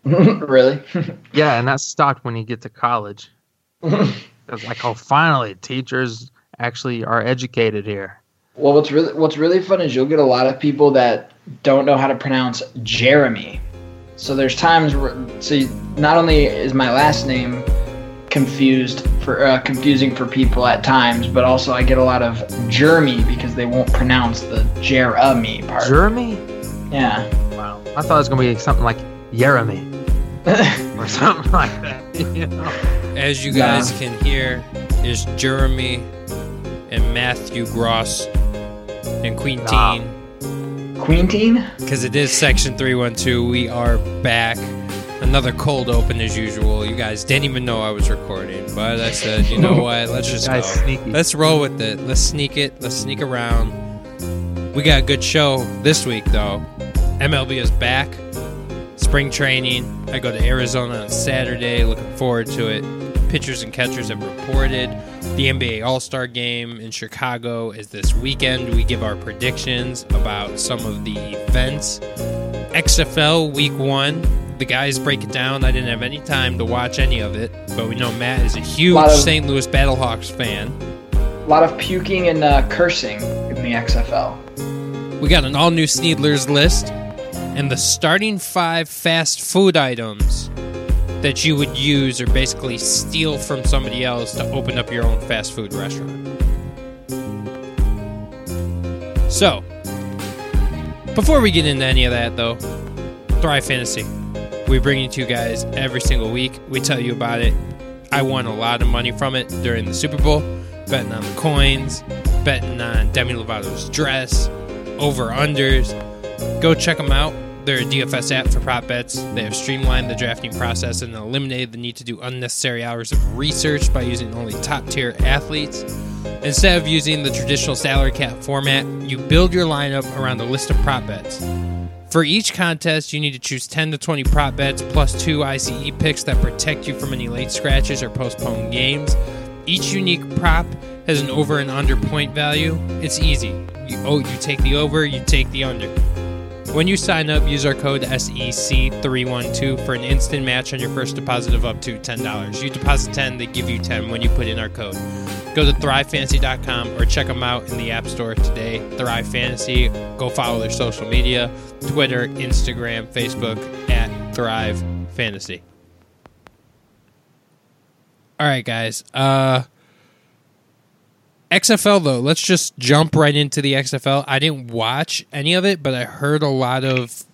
[0.04, 0.82] really?
[1.32, 3.30] yeah, and that stopped when you get to college.
[3.82, 8.20] it's like, oh, finally, teachers actually are educated here.
[8.56, 11.32] Well, what's really what's really fun is you'll get a lot of people that
[11.62, 13.60] don't know how to pronounce Jeremy.
[14.16, 15.60] So there's times where so
[15.96, 17.62] not only is my last name
[18.28, 22.42] confused for uh, confusing for people at times, but also I get a lot of
[22.68, 25.88] Jeremy because they won't pronounce the Jeremy part.
[25.88, 26.34] Jeremy?
[26.90, 27.24] Yeah.
[27.56, 27.82] Wow.
[27.96, 28.98] I thought it was gonna be something like
[29.32, 29.89] Jeremy
[30.98, 32.18] or something like that.
[32.34, 32.64] You know?
[33.16, 33.98] As you guys yeah.
[33.98, 34.64] can hear,
[35.04, 35.96] is Jeremy
[36.90, 38.26] and Matthew Gross
[39.22, 40.20] and Queen Teen.
[40.98, 41.26] Queen
[41.78, 43.48] Because it is Section 312.
[43.48, 44.56] We are back.
[45.20, 46.86] Another cold open as usual.
[46.86, 50.08] You guys didn't even know I was recording, but I said, you know what?
[50.08, 50.60] Let's just go.
[50.62, 51.10] Sneaky.
[51.10, 52.00] Let's roll with it.
[52.00, 52.80] Let's sneak it.
[52.80, 53.72] Let's sneak around.
[54.74, 56.64] We got a good show this week, though.
[57.20, 58.08] MLB is back.
[59.10, 60.08] Spring training.
[60.10, 61.82] I go to Arizona on Saturday.
[61.82, 62.84] Looking forward to it.
[63.28, 64.88] Pitchers and catchers have reported.
[65.34, 68.72] The NBA All Star game in Chicago is this weekend.
[68.72, 71.98] We give our predictions about some of the events.
[72.72, 75.64] XFL Week 1, the guys break it down.
[75.64, 78.54] I didn't have any time to watch any of it, but we know Matt is
[78.54, 79.44] a huge a of, St.
[79.44, 80.68] Louis Battlehawks fan.
[81.14, 85.20] A lot of puking and uh, cursing in the XFL.
[85.20, 86.92] We got an all new Sneedlers list
[87.60, 90.48] and the starting five fast food items
[91.20, 95.20] that you would use or basically steal from somebody else to open up your own
[95.28, 96.26] fast food restaurant.
[99.30, 99.62] So,
[101.14, 102.54] before we get into any of that, though,
[103.42, 104.06] Thrive Fantasy.
[104.66, 106.58] We bring it to you guys every single week.
[106.70, 107.52] We tell you about it.
[108.10, 110.40] I won a lot of money from it during the Super Bowl,
[110.88, 112.02] betting on the coins,
[112.42, 114.48] betting on Demi Lovato's dress,
[114.98, 115.92] over unders.
[116.62, 117.34] Go check them out.
[117.64, 119.20] They're a DFS app for prop bets.
[119.34, 123.38] They have streamlined the drafting process and eliminated the need to do unnecessary hours of
[123.38, 125.82] research by using only top tier athletes.
[126.42, 130.70] Instead of using the traditional salary cap format, you build your lineup around a list
[130.70, 131.44] of prop bets.
[132.10, 135.92] For each contest, you need to choose 10 to 20 prop bets plus two ICE
[135.98, 139.14] picks that protect you from any late scratches or postponed games.
[139.66, 140.66] Each unique prop
[141.06, 142.76] has an over and under point value.
[143.00, 143.48] It's easy.
[143.86, 145.88] You, oh, you take the over, you take the under.
[146.72, 151.16] When you sign up, use our code SEC312 for an instant match on your first
[151.16, 152.62] deposit of up to $10.
[152.62, 154.94] You deposit 10, they give you 10 when you put in our code.
[155.54, 158.78] Go to thrivefantasy.com or check them out in the App Store today.
[158.96, 159.88] Thrive Fantasy.
[160.16, 161.50] Go follow their social media
[161.88, 163.58] Twitter, Instagram, Facebook
[163.90, 164.80] at Thrive
[165.14, 165.62] Fantasy.
[168.38, 169.02] All right, guys.
[169.12, 169.64] Uh,
[171.50, 174.24] XFL though, let's just jump right into the XFL.
[174.26, 177.24] I didn't watch any of it, but I heard a lot of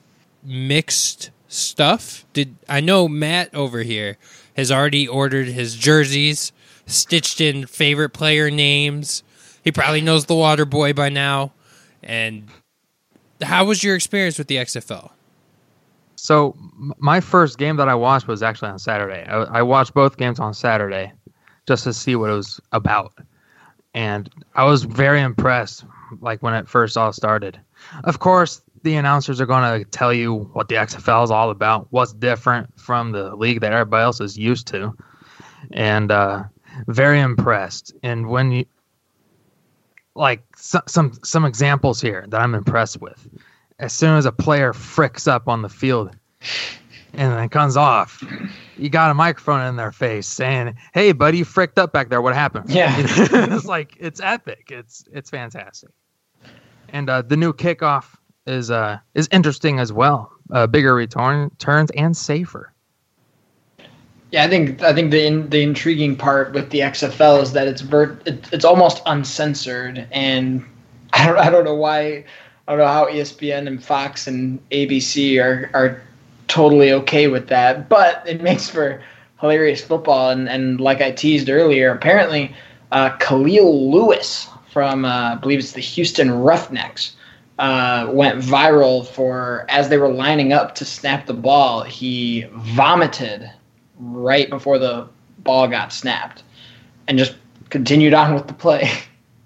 [0.42, 2.24] mixed stuff.
[2.32, 4.16] Did I know Matt over here
[4.56, 6.52] has already ordered his jerseys,
[6.86, 9.22] stitched in favorite player names.
[9.62, 11.52] He probably knows the Water Boy by now.
[12.02, 12.48] And
[13.42, 15.10] how was your experience with the XFL?
[16.14, 16.56] So
[16.98, 19.24] my first game that I watched was actually on Saturday.
[19.28, 21.12] I, I watched both games on Saturday
[21.68, 23.12] just to see what it was about
[23.96, 25.84] and I was very impressed.
[26.20, 27.58] Like when it first all started.
[28.04, 31.88] Of course, the announcers are going to tell you what the XFL is all about,
[31.90, 34.96] what's different from the league that everybody else is used to,
[35.72, 36.44] and uh,
[36.86, 37.92] very impressed.
[38.04, 38.66] And when you
[40.14, 43.28] like some some some examples here that I'm impressed with.
[43.78, 46.16] As soon as a player fricks up on the field,
[47.16, 48.22] and then it comes off,
[48.76, 52.20] you got a microphone in their face saying, "Hey, buddy, you fricked up back there.
[52.20, 54.66] What happened?" Yeah, it's like it's epic.
[54.70, 55.90] It's it's fantastic.
[56.90, 58.16] And uh, the new kickoff
[58.46, 60.30] is uh is interesting as well.
[60.50, 62.72] Uh, bigger return turns and safer.
[64.30, 67.66] Yeah, I think I think the in, the intriguing part with the XFL is that
[67.66, 70.64] it's ver- it, it's almost uncensored, and
[71.12, 72.24] I don't I don't know why
[72.68, 76.02] I don't know how ESPN and Fox and ABC are are
[76.48, 77.88] totally okay with that.
[77.88, 79.02] But it makes for
[79.40, 80.30] hilarious football.
[80.30, 82.54] And, and like I teased earlier, apparently
[82.92, 87.16] uh, Khalil Lewis from, uh, I believe it's the Houston Roughnecks,
[87.58, 93.50] uh, went viral for as they were lining up to snap the ball, he vomited
[93.98, 95.08] right before the
[95.38, 96.42] ball got snapped
[97.08, 97.34] and just
[97.70, 98.90] continued on with the play.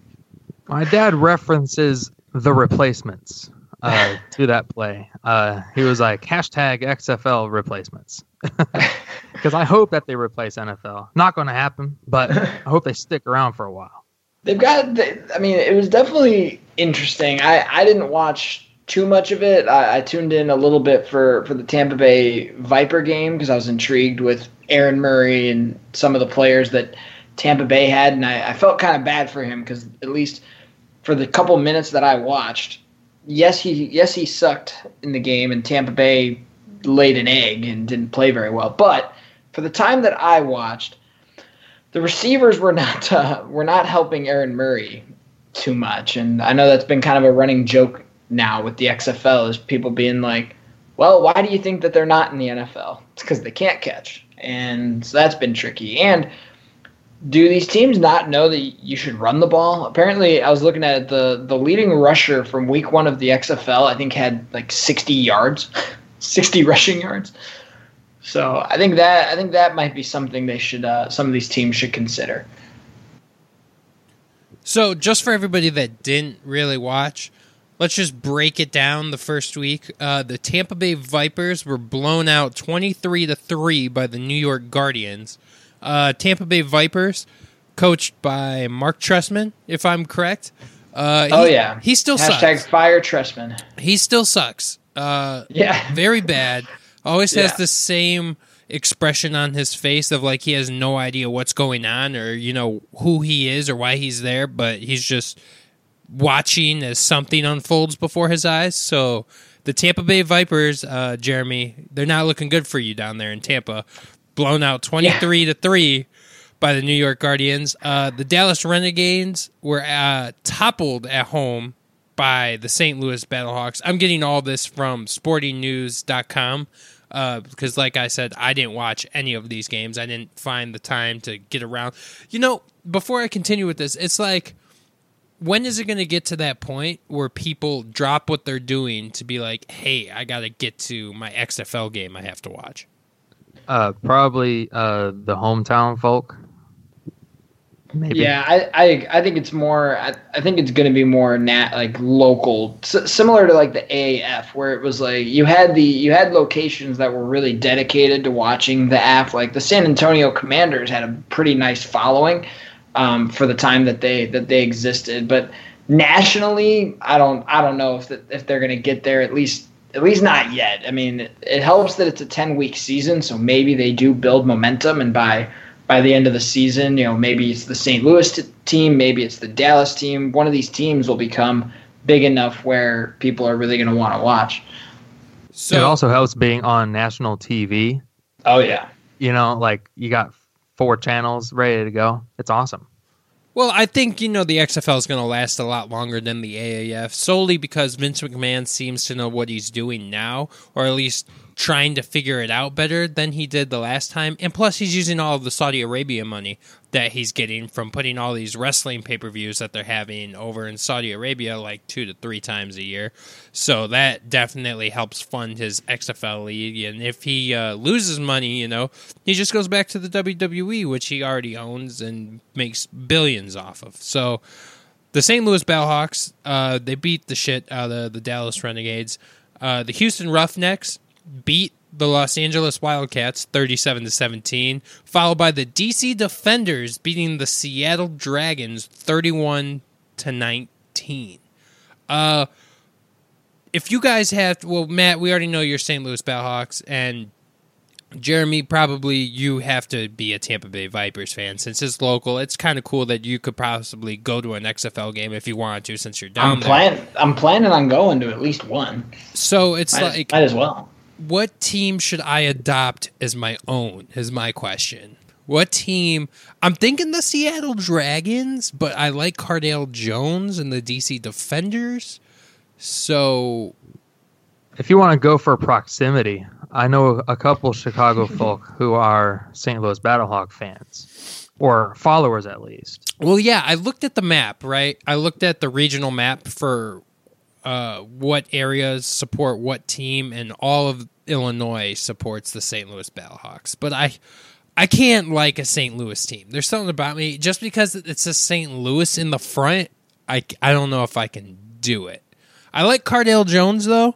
[0.69, 3.50] My dad references the replacements
[3.82, 5.11] uh, to that play.
[5.25, 8.25] Uh, he was like hashtag XFL replacements
[9.32, 11.09] because I hope that they replace NFL.
[11.15, 14.05] Not going to happen, but I hope they stick around for a while.
[14.43, 14.99] They've got.
[15.35, 17.41] I mean, it was definitely interesting.
[17.41, 19.69] I I didn't watch too much of it.
[19.69, 23.50] I, I tuned in a little bit for for the Tampa Bay Viper game because
[23.50, 26.97] I was intrigued with Aaron Murray and some of the players that
[27.37, 30.43] Tampa Bay had, and I, I felt kind of bad for him because at least
[31.03, 32.81] for the couple minutes that I watched,
[33.26, 36.40] yes he yes he sucked in the game, and Tampa Bay
[36.84, 38.70] laid an egg and didn't play very well.
[38.70, 39.14] But
[39.52, 40.96] for the time that I watched,
[41.93, 45.05] the receivers were not uh, were not helping Aaron Murray
[45.52, 48.87] too much, and I know that's been kind of a running joke now with the
[48.87, 50.56] XFL is people being like,
[50.96, 53.81] "Well, why do you think that they're not in the NFL?" It's because they can't
[53.81, 56.00] catch, and so that's been tricky.
[56.00, 56.31] And
[57.28, 59.84] do these teams not know that you should run the ball?
[59.84, 63.87] Apparently, I was looking at the the leading rusher from week one of the XFL,
[63.87, 65.70] I think, had like 60 yards,
[66.20, 67.32] 60 rushing yards.
[68.22, 71.32] So I think that I think that might be something they should uh, some of
[71.32, 72.46] these teams should consider.
[74.62, 77.32] So, just for everybody that didn't really watch,
[77.78, 79.90] let's just break it down the first week.
[79.99, 84.70] Uh, the Tampa Bay Vipers were blown out 23 to 3 by the New York
[84.70, 85.38] Guardians.
[85.82, 87.27] Uh, Tampa Bay Vipers,
[87.77, 90.53] coached by Mark Trestman, if I'm correct.
[90.93, 91.79] Uh, oh, yeah.
[91.81, 92.67] He still Hashtag sucks.
[92.67, 93.61] fire Trestman.
[93.79, 94.79] He still sucks.
[94.97, 95.93] Uh, Yeah.
[95.94, 96.67] very bad.
[97.05, 97.56] Always has Yeah.
[97.56, 98.37] the same
[98.69, 102.53] expression on his face of like he has no idea what's going on or you
[102.53, 105.38] know who he is or why he's there, but he's just
[106.09, 108.75] watching as something unfolds before his eyes.
[108.76, 109.26] So
[109.65, 113.41] the Tampa Bay Vipers, uh, Jeremy, they're not looking good for you down there in
[113.41, 113.85] Tampa.
[114.35, 116.06] Blown out twenty three to three
[116.61, 117.75] by the New York Guardians.
[117.82, 121.75] Uh, the Dallas Renegades were uh, toppled at home
[122.15, 123.00] by the St.
[123.00, 123.81] Louis Battlehawks.
[123.82, 126.67] I'm getting all this from sportingnews.com
[127.11, 129.99] uh, because, like I said, I didn't watch any of these games.
[129.99, 131.94] I didn't find the time to get around.
[132.29, 134.55] You know, before I continue with this, it's like,
[135.38, 139.11] when is it going to get to that point where people drop what they're doing
[139.12, 142.50] to be like, hey, I got to get to my XFL game I have to
[142.50, 142.87] watch?
[143.70, 146.37] Uh, probably uh, the hometown folk.
[147.94, 148.19] Maybe.
[148.19, 149.96] Yeah, I, I I think it's more.
[149.96, 153.72] I, I think it's going to be more nat like local, S- similar to like
[153.72, 157.52] the AAF, where it was like you had the you had locations that were really
[157.52, 159.34] dedicated to watching the AF.
[159.34, 162.46] Like the San Antonio Commanders had a pretty nice following
[162.96, 165.49] um, for the time that they that they existed, but
[165.87, 169.23] nationally, I don't I don't know if if they're going to get there.
[169.23, 170.82] At least at least not yet.
[170.87, 174.14] I mean, it, it helps that it's a ten week season, so maybe they do
[174.14, 175.48] build momentum, and by
[175.87, 178.04] by the end of the season, you know, maybe it's the St.
[178.04, 180.31] Louis t- team, maybe it's the Dallas team.
[180.31, 181.72] One of these teams will become
[182.06, 184.62] big enough where people are really going to want to watch.
[185.50, 188.00] So, it also helps being on national TV.
[188.44, 188.88] Oh yeah,
[189.19, 190.32] You know, like you got
[190.76, 192.22] four channels ready to go.
[192.38, 192.87] It's awesome.
[193.52, 196.41] Well, I think you know the XFL is going to last a lot longer than
[196.41, 200.94] the AAF, solely because Vince McMahon seems to know what he's doing now, or at
[200.94, 204.37] least trying to figure it out better than he did the last time.
[204.38, 206.61] And plus, he's using all of the Saudi Arabia money
[206.92, 210.66] that he's getting from putting all these wrestling pay per views that they're having over
[210.66, 213.12] in Saudi Arabia like two to three times a year.
[213.52, 216.84] So that definitely helps fund his XFL league.
[216.84, 218.90] And if he uh, loses money, you know,
[219.25, 223.82] he just goes back to the WWE, which he already owns and makes billions off
[223.82, 223.96] of.
[223.96, 224.40] So
[225.12, 225.44] the St.
[225.44, 229.18] Louis Battlehawks, uh, they beat the shit out of the Dallas Renegades.
[229.61, 230.99] Uh, the Houston Roughnecks
[231.44, 237.47] beat the Los Angeles Wildcats 37 to 17, followed by the DC Defenders beating the
[237.47, 239.82] Seattle Dragons 31
[240.18, 241.38] to 19.
[242.09, 242.47] Uh
[243.73, 246.02] if you guys have well Matt, we already know you're St.
[246.04, 247.30] Louis Battlehawks and
[248.18, 252.38] Jeremy, probably you have to be a Tampa Bay Vipers fan since it's local.
[252.38, 255.56] It's kind of cool that you could possibly go to an XFL game if you
[255.56, 256.66] wanted to, since you're down I'm there.
[256.68, 259.12] plan I'm planning on going to at least one.
[259.35, 260.88] So it's Might, like, might as well.
[261.21, 264.09] What team should I adopt as my own?
[264.15, 265.17] Is my question.
[265.47, 266.29] What team?
[266.62, 272.21] I'm thinking the Seattle Dragons, but I like Cardale Jones and the DC Defenders.
[272.79, 273.75] So
[274.79, 279.49] If you want to go for proximity, I know a couple Chicago folk who are
[279.53, 279.83] St.
[279.83, 283.15] Louis Battlehawk fans, or followers at least.
[283.19, 284.97] Well, yeah, I looked at the map, right?
[285.07, 287.03] I looked at the regional map for
[287.64, 292.90] uh, what areas support what team, and all of Illinois supports the St.
[292.90, 293.76] Louis Battlehawks.
[293.79, 294.12] But I,
[294.76, 295.97] I can't like a St.
[295.97, 296.49] Louis team.
[296.50, 298.73] There's something about me just because it's a St.
[298.73, 299.90] Louis in the front.
[300.29, 302.23] I I don't know if I can do it.
[302.73, 304.14] I like Cardale Jones though.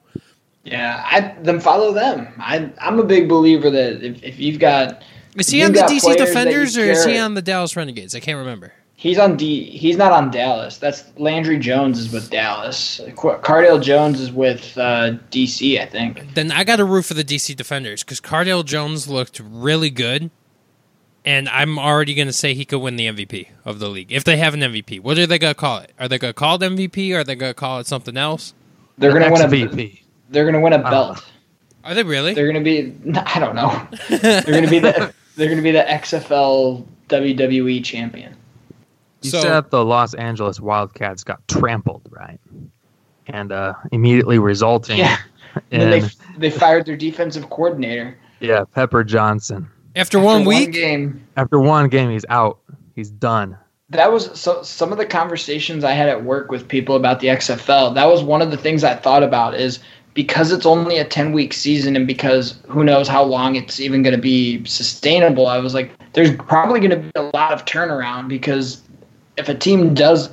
[0.65, 2.29] Yeah, I then follow them.
[2.39, 5.03] I I'm a big believer that if, if you've got
[5.37, 7.77] Is he on the DC players that you Defenders or is he on the Dallas
[7.77, 8.15] Renegades?
[8.15, 8.73] I can't remember.
[8.97, 9.65] He's on D.
[9.65, 10.79] He's not on Dallas.
[10.79, 13.01] That's Landry Jones is with Dallas.
[13.17, 16.35] Qu- Cardale Jones is with uh, DC, I think.
[16.35, 20.31] Then I got to root for the DC Defenders because Cardale Jones looked really good,
[21.25, 24.25] and I'm already going to say he could win the MVP of the league if
[24.25, 25.01] they have an MVP.
[25.01, 25.93] What are they going to call it?
[25.99, 28.17] Are they going to call it MVP or are they going to call it something
[28.17, 28.55] else?
[28.99, 29.49] They're gonna win a.
[29.49, 30.03] XVP.
[30.31, 31.25] They're gonna win a don't belt.
[31.85, 32.35] Are they really?
[32.35, 32.95] They're gonna be.
[33.15, 33.87] I don't know.
[34.09, 35.13] They're gonna be the.
[35.37, 38.37] They're gonna be the XFL WWE champion.
[39.25, 42.39] You So- said the Los Angeles Wildcats got trampled, right?
[43.27, 45.17] And uh, immediately resulting Yeah.
[45.71, 46.03] In they
[46.37, 49.69] they fired their defensive coordinator yeah Pepper Johnson.
[49.97, 51.25] After After one week, game.
[51.37, 52.59] After one game, he's out.
[52.97, 53.57] He's done.
[53.91, 54.63] That was so.
[54.65, 57.95] Some of the conversations I had at work with people about the XFL.
[57.95, 59.79] That was one of the things I thought about is
[60.15, 64.03] because it's only a ten week season and because who knows how long it's even
[64.03, 65.47] going to be sustainable.
[65.47, 68.83] I was like, there's probably going to be a lot of turnaround because
[69.37, 70.31] if a team does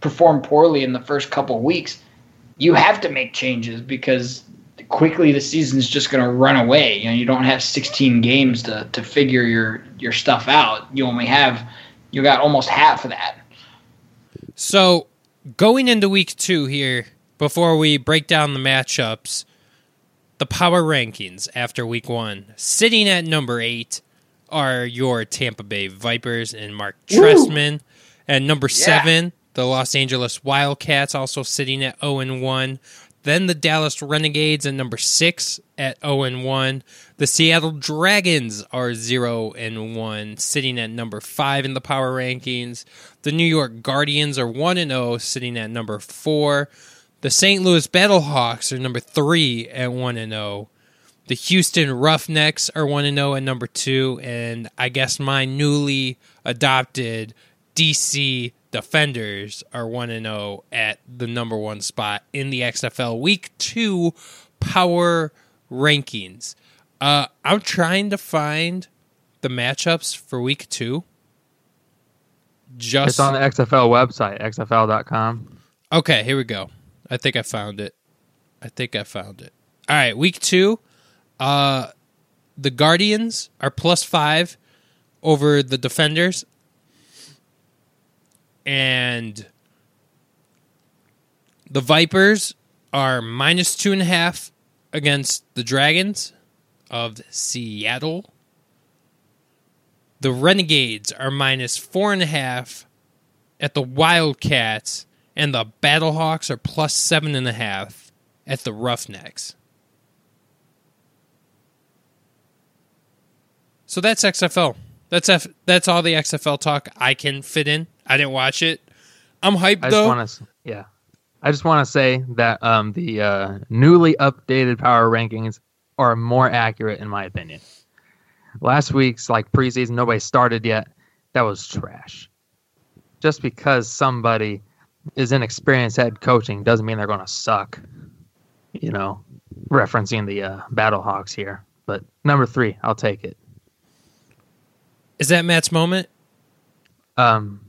[0.00, 2.02] perform poorly in the first couple weeks,
[2.58, 4.44] you have to make changes because
[4.88, 6.98] quickly the season's just going to run away.
[6.98, 10.86] You know, you don't have 16 games to, to figure your your stuff out.
[10.94, 11.66] You only have
[12.10, 13.36] you got almost half of that.
[14.54, 15.08] So,
[15.56, 17.06] going into week two here,
[17.38, 19.44] before we break down the matchups,
[20.38, 24.00] the power rankings after week one, sitting at number eight
[24.48, 27.80] are your Tampa Bay Vipers and Mark Woo!
[28.26, 28.84] And number Yeah.
[29.02, 32.78] seven, the Los Angeles Wildcats, also sitting at 0 and 1.
[33.22, 36.82] Then the Dallas Renegades at number six at 0 and 1.
[37.16, 42.84] The Seattle Dragons are 0 and 1, sitting at number five in the power rankings.
[43.22, 46.68] The New York Guardians are 1 and 0, sitting at number four.
[47.22, 47.62] The St.
[47.62, 50.68] Louis Battlehawks are number three at 1 and 0.
[51.26, 56.18] The Houston Roughnecks are 1 and 0 at number 2 and I guess my newly
[56.44, 57.32] adopted
[57.74, 63.50] DC Defenders are 1 and 0 at the number 1 spot in the XFL week
[63.58, 64.12] 2
[64.60, 65.32] power
[65.70, 66.54] rankings.
[67.00, 68.88] Uh I'm trying to find
[69.40, 71.04] the matchups for week 2.
[72.76, 75.58] Just It's on the XFL website, xfl.com.
[75.92, 76.70] Okay, here we go.
[77.08, 77.94] I think I found it.
[78.60, 79.52] I think I found it.
[79.88, 80.80] All right, week two.
[81.38, 81.88] Uh,
[82.56, 84.56] the Guardians are plus five
[85.22, 86.44] over the Defenders,
[88.64, 89.46] and
[91.70, 92.54] the Vipers
[92.92, 94.52] are minus two and a half
[94.92, 96.32] against the Dragons
[96.90, 98.32] of Seattle.
[100.20, 102.86] The Renegades are minus four and a half
[103.60, 108.12] at the Wildcats, and the Battlehawks are plus seven and a half
[108.46, 109.56] at the Roughnecks.
[113.86, 114.76] So that's XFL.
[115.08, 117.86] That's F- that's all the XFL talk I can fit in.
[118.06, 118.80] I didn't watch it.
[119.42, 120.06] I'm hyped I though.
[120.06, 120.84] want to, yeah,
[121.42, 125.60] I just want to say that um, the uh, newly updated power rankings
[125.98, 127.60] are more accurate in my opinion.
[128.60, 130.88] Last week's like preseason, nobody started yet.
[131.34, 132.30] That was trash.
[133.20, 134.62] Just because somebody
[135.16, 137.80] is inexperienced head coaching doesn't mean they're going to suck.
[138.72, 139.22] You know,
[139.68, 141.64] referencing the uh, Battlehawks here.
[141.86, 143.36] But number three, I'll take it.
[145.18, 146.08] Is that Matt's moment?
[147.16, 147.60] Um,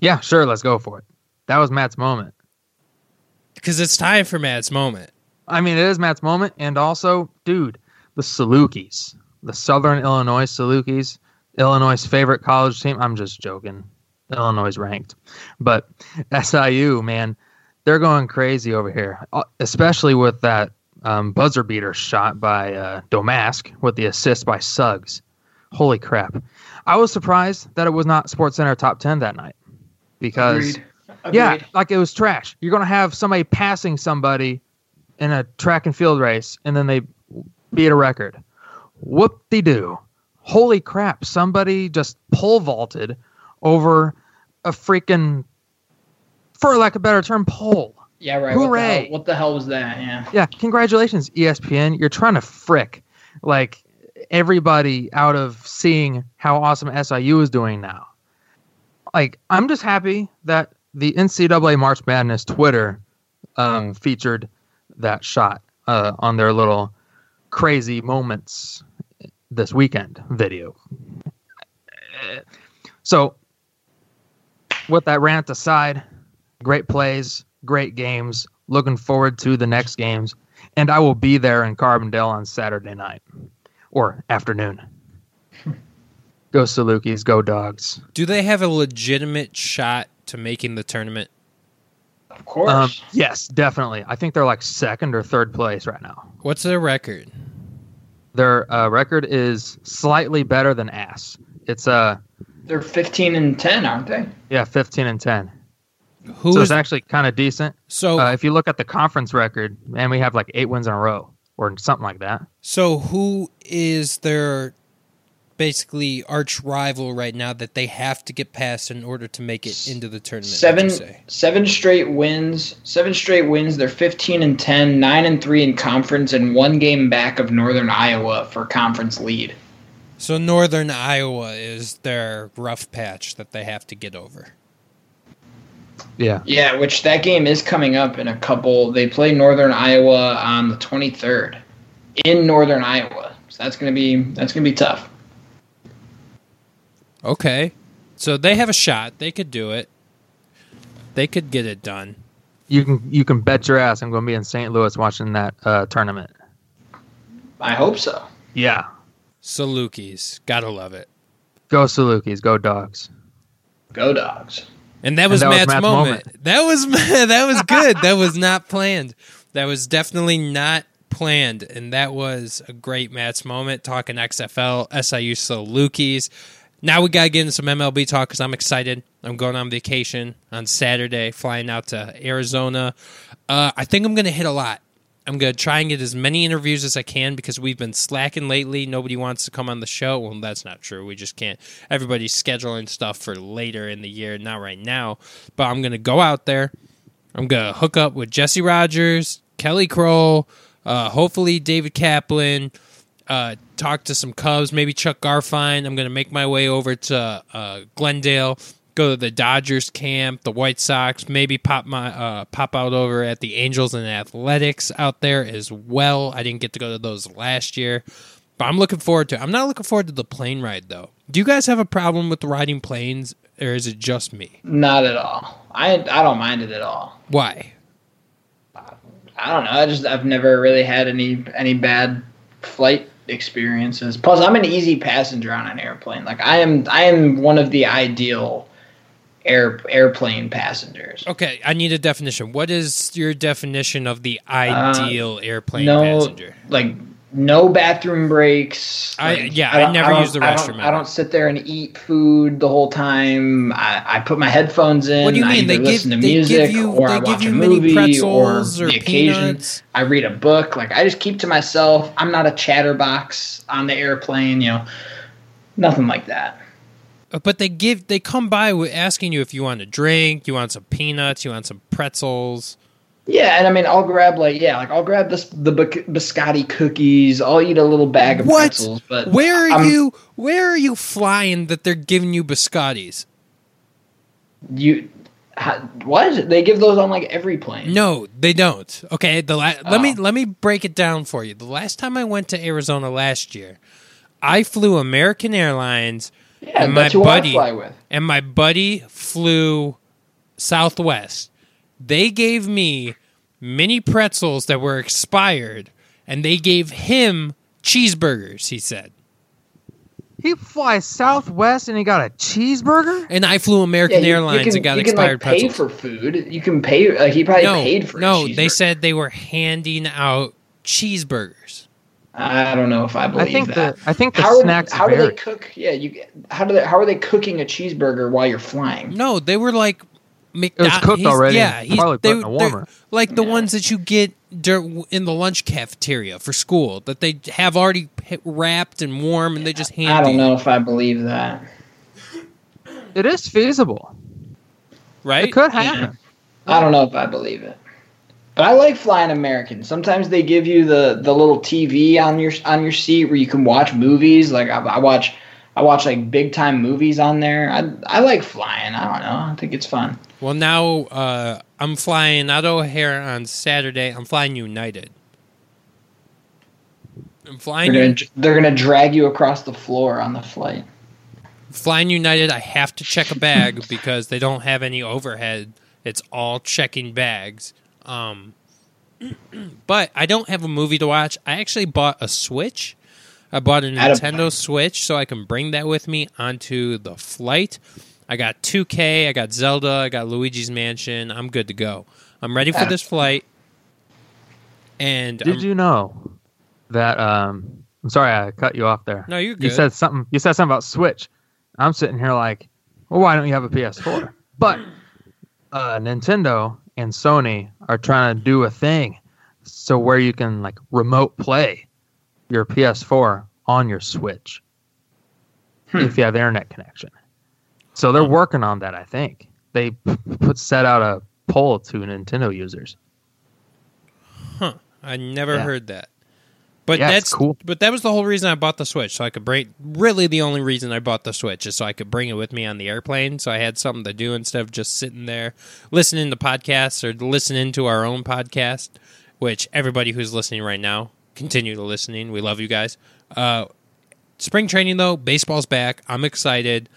[0.00, 1.04] yeah, sure, let's go for it.
[1.46, 2.34] That was Matt's moment.
[3.54, 5.10] Because it's time for Matt's moment.
[5.48, 7.78] I mean, it is Matt's moment, and also, dude,
[8.16, 11.18] the Salukis, the Southern Illinois Salukis,
[11.58, 13.00] Illinois' favorite college team.
[13.00, 13.84] I'm just joking.
[14.32, 15.14] Illinois is ranked,
[15.60, 15.88] but
[16.42, 17.36] SIU, man,
[17.84, 20.72] they're going crazy over here, uh, especially with that
[21.04, 25.22] um, buzzer beater shot by uh, Domask with the assist by Suggs.
[25.70, 26.42] Holy crap!
[26.86, 29.54] I was surprised that it was not Sports Center top ten that night
[30.28, 30.76] because.
[30.76, 30.86] Agreed.
[31.32, 32.56] Yeah, like it was trash.
[32.60, 34.60] You're gonna have somebody passing somebody
[35.18, 37.00] in a track and field race, and then they
[37.74, 38.42] beat a record.
[39.00, 39.98] Whoop de doo!
[40.40, 41.24] Holy crap!
[41.24, 43.16] Somebody just pole vaulted
[43.62, 44.14] over
[44.64, 45.44] a freaking,
[46.54, 47.94] for lack of a better term, pole.
[48.18, 48.54] Yeah, right.
[48.54, 48.60] Hooray.
[48.60, 49.98] What the, hell, what the hell was that?
[49.98, 50.28] Yeah.
[50.32, 51.98] Yeah, congratulations, ESPN.
[51.98, 53.02] You're trying to frick
[53.42, 53.82] like
[54.30, 58.06] everybody out of seeing how awesome SIU is doing now.
[59.16, 63.00] Like, I'm just happy that the NCAA March Madness Twitter
[63.56, 64.46] um, featured
[64.98, 66.92] that shot uh, on their little
[67.48, 68.84] crazy moments
[69.50, 70.76] this weekend video.
[73.04, 73.36] So,
[74.86, 76.02] with that rant aside,
[76.62, 78.46] great plays, great games.
[78.68, 80.34] Looking forward to the next games,
[80.76, 83.22] and I will be there in Carbondale on Saturday night
[83.92, 84.95] or afternoon.
[86.56, 88.00] Go Salukis, go dogs.
[88.14, 91.28] Do they have a legitimate shot to making the tournament?
[92.30, 92.70] Of course.
[92.70, 94.06] Um, yes, definitely.
[94.08, 96.32] I think they're like second or third place right now.
[96.40, 97.30] What's their record?
[98.32, 101.36] Their uh, record is slightly better than ass.
[101.66, 102.16] It's uh
[102.64, 104.26] They're 15 and 10, aren't they?
[104.48, 105.52] yeah, 15 and 10.
[106.26, 107.76] so Who's it's actually kind of decent.
[107.88, 110.86] so Uh, if you look at the conference record, man, we have like eight wins
[110.86, 112.46] in a row or something like that.
[112.62, 114.72] so who is their
[115.56, 119.66] basically arch rival right now that they have to get past in order to make
[119.66, 120.54] it into the tournament?
[120.54, 120.90] Seven
[121.26, 122.76] seven straight wins.
[122.84, 123.76] Seven straight wins.
[123.76, 127.90] They're 15 and 10, 9 and 3 in conference and one game back of Northern
[127.90, 129.54] Iowa for conference lead.
[130.18, 134.48] So Northern Iowa is their rough patch that they have to get over.
[136.16, 136.42] Yeah.
[136.44, 138.92] Yeah, which that game is coming up in a couple.
[138.92, 141.58] They play Northern Iowa on the 23rd
[142.24, 143.34] in Northern Iowa.
[143.48, 145.08] So that's going to be that's going to be tough.
[147.26, 147.72] Okay.
[148.16, 149.18] So they have a shot.
[149.18, 149.88] They could do it.
[151.14, 152.16] They could get it done.
[152.68, 154.72] You can you can bet your ass I'm going to be in St.
[154.72, 156.30] Louis watching that uh, tournament.
[157.60, 158.26] I hope so.
[158.54, 158.86] Yeah.
[159.42, 160.40] Salukis.
[160.46, 161.08] Gotta love it.
[161.68, 163.10] Go Salukis, go dogs.
[163.92, 164.66] Go Dogs.
[165.02, 166.44] And that was, that was Matt's, Matt's moment.
[166.44, 167.96] That was that was good.
[168.02, 169.14] that was not planned.
[169.52, 173.84] That was definitely not planned, and that was a great Matt's moment.
[173.84, 176.28] Talking XFL, SIU Salukis.
[176.82, 179.02] Now we gotta get into some MLB talk because I'm excited.
[179.22, 182.94] I'm going on vacation on Saturday, flying out to Arizona.
[183.48, 184.82] Uh, I think I'm gonna hit a lot.
[185.26, 188.46] I'm gonna try and get as many interviews as I can because we've been slacking
[188.46, 188.86] lately.
[188.86, 190.18] Nobody wants to come on the show.
[190.18, 191.04] Well, that's not true.
[191.04, 191.58] We just can't.
[191.90, 195.18] Everybody's scheduling stuff for later in the year, not right now.
[195.56, 196.72] But I'm gonna go out there.
[197.34, 200.48] I'm gonna hook up with Jesse Rogers, Kelly Crull,
[200.84, 202.70] uh, hopefully David Kaplan.
[203.26, 205.86] Uh, talk to some Cubs, maybe Chuck Garfien.
[205.86, 208.58] I'm gonna make my way over to uh, Glendale,
[208.94, 213.22] go to the Dodgers camp, the White Sox, maybe pop my uh, pop out over
[213.22, 216.32] at the Angels and Athletics out there as well.
[216.34, 218.02] I didn't get to go to those last year,
[218.58, 219.36] but I'm looking forward to.
[219.36, 219.40] it.
[219.40, 221.10] I'm not looking forward to the plane ride though.
[221.30, 224.60] Do you guys have a problem with riding planes, or is it just me?
[224.64, 225.66] Not at all.
[225.72, 227.20] I I don't mind it at all.
[227.28, 227.72] Why?
[229.38, 229.70] I don't know.
[229.70, 232.22] I just I've never really had any any bad
[232.62, 234.16] flight experiences.
[234.16, 236.24] Plus, I'm an easy passenger on an airplane.
[236.24, 238.68] Like I am I am one of the ideal
[239.44, 241.24] air airplane passengers.
[241.26, 242.52] Okay, I need a definition.
[242.52, 246.54] What is your definition of the uh, ideal airplane no, passenger?
[246.68, 246.94] like
[247.36, 249.14] no bathroom breaks.
[249.18, 250.80] I- yeah, I don't- never don't- use the I restroom don't.
[250.80, 253.72] I don't sit there and eat food the whole time.
[253.74, 255.24] I, I put my headphones in.
[255.24, 255.66] What do you mean?
[255.66, 257.52] They give listen to they music give you or they I give watch you a
[257.52, 259.82] mini movie pretzels or or the occasion peanuts.
[259.94, 260.74] I read a book.
[260.76, 262.10] Like I just keep to myself.
[262.16, 264.60] I'm not a chatterbox on the airplane.
[264.60, 264.84] You know,
[265.76, 266.58] nothing like that.
[267.32, 270.54] Uh, But they give they come by asking you if you want a drink, you
[270.54, 272.76] want some peanuts, you want some pretzels.
[273.28, 277.40] Yeah, and I mean, I'll grab like yeah, like I'll grab this the biscotti cookies.
[277.40, 278.58] I'll eat a little bag of What?
[278.68, 279.02] pretzels.
[279.08, 280.12] But Where are I'm- you?
[280.36, 283.26] Where are you flying that they're giving you biscottis?
[284.74, 285.08] You
[285.56, 286.48] how, what?
[286.48, 287.92] They give those on like every plane.
[287.92, 289.04] No, they don't.
[289.10, 290.22] Okay, the la- let me Oh.
[290.22, 291.54] let me break it down for you.
[291.54, 293.78] The last time I went to Arizona last year,
[294.42, 297.92] I flew American Airlines, yeah, and my buddy- I fly with.
[298.10, 299.96] and my buddy flew
[300.56, 301.50] Southwest.
[301.98, 303.14] They gave me
[303.60, 305.90] mini pretzels that were expired,
[306.26, 308.68] and they gave him cheeseburgers.
[308.68, 309.12] He said,
[310.42, 313.26] He flies Southwest and he got a cheeseburger?
[313.30, 315.68] and I flew American you- you Airlines can- and got you can, expired like, pay
[315.68, 316.46] for food.
[316.50, 317.18] You can pay.
[317.18, 318.18] Like he probably no, paid for.
[318.18, 320.54] a no, they said they were handing out
[320.84, 321.86] cheeseburgers.
[322.38, 323.96] I don't know if I believe I think that.
[323.96, 325.72] the I think the how are snacks they, how do they cook?
[325.74, 326.22] Yeah, you.
[326.50, 326.84] How do they?
[326.84, 329.14] How are they cooking a cheeseburger while you're flying?
[329.14, 330.02] No, they were like.
[330.56, 332.88] McDo- was uh, cooked he's- already Yeah, and he's, probably they, put in a warmer.
[333.10, 333.50] like the Yeah.
[333.50, 338.08] ones that you get in the lunch cafeteria for school that they have already
[338.44, 340.12] wrapped and warm, and they just hand.
[340.12, 341.62] I don't you, know if I believe that.
[343.14, 344.14] It is feasible.
[345.24, 345.44] right?
[345.44, 346.16] It could happen.
[346.66, 347.76] I don't know if I believe it.
[348.54, 349.84] But I like flying American.
[349.84, 353.46] Sometimes they give you the, the little TV on your on your seat where you
[353.46, 354.50] can watch movies.
[354.50, 355.34] Like I, I watch
[355.76, 357.70] I watch like big time movies on there.
[357.70, 358.94] I I like flying.
[358.94, 359.52] I don't know.
[359.52, 360.18] I think it's fun.
[360.40, 364.10] Well, now uh, I'm flying out of O'Hare on Saturday.
[364.10, 365.10] I'm flying United.
[367.46, 370.84] I'm They're flying gonna they're gonna drag you across the floor on the flight.
[371.70, 372.50] flying United.
[372.50, 375.74] I have to check a bag because they don't have any overhead.
[376.04, 377.74] It's all checking bags.
[378.04, 378.54] Um,
[379.86, 381.38] but I don't have a movie to watch.
[381.46, 382.95] I actually bought a Switch.
[383.52, 387.14] I bought a Atta- Nintendo Switch so I can bring that with me onto the
[387.16, 387.78] flight.
[388.28, 391.30] I got 2K, I got Zelda, I got Luigi's Mansion.
[391.30, 392.06] I'm good to go.
[392.42, 393.44] I'm ready for this flight.
[394.98, 396.30] And Did I'm- you know
[396.90, 397.18] that?
[397.18, 399.24] Um, I'm sorry I cut you off there.
[399.28, 400.26] No, you're You said something.
[400.30, 401.28] You said something about Switch.
[401.78, 402.68] I'm sitting here like,
[403.08, 404.32] well, why don't you have a PS4?
[404.58, 404.78] But
[405.72, 409.18] uh, Nintendo and Sony are trying to do a thing,
[409.64, 411.85] so where you can like remote play
[412.48, 414.62] your PS4 on your Switch
[415.90, 415.98] Hmm.
[415.98, 417.10] if you have internet connection.
[417.94, 418.94] So they're working on that.
[418.94, 419.92] I think they
[420.40, 422.96] put set out a poll to Nintendo users.
[424.58, 424.74] Huh.
[425.02, 425.62] I never Yeah.
[425.62, 426.08] heard that.
[426.86, 427.56] But Yeah, that's cool.
[427.64, 429.74] But that was the whole reason I bought the Switch, so I could bring.
[429.80, 432.52] Really, the only reason I bought the Switch is so I could bring it with
[432.52, 435.54] me on the airplane, so I had something to do instead of just sitting there
[435.90, 438.90] listening to podcasts or listening to our own podcast.
[439.38, 442.32] Which everybody who's listening right now, continue to listening.
[442.32, 442.98] We love you guys.
[443.36, 443.66] Uh,
[444.38, 446.02] spring training though, baseball's back.
[446.08, 446.88] I'm excited.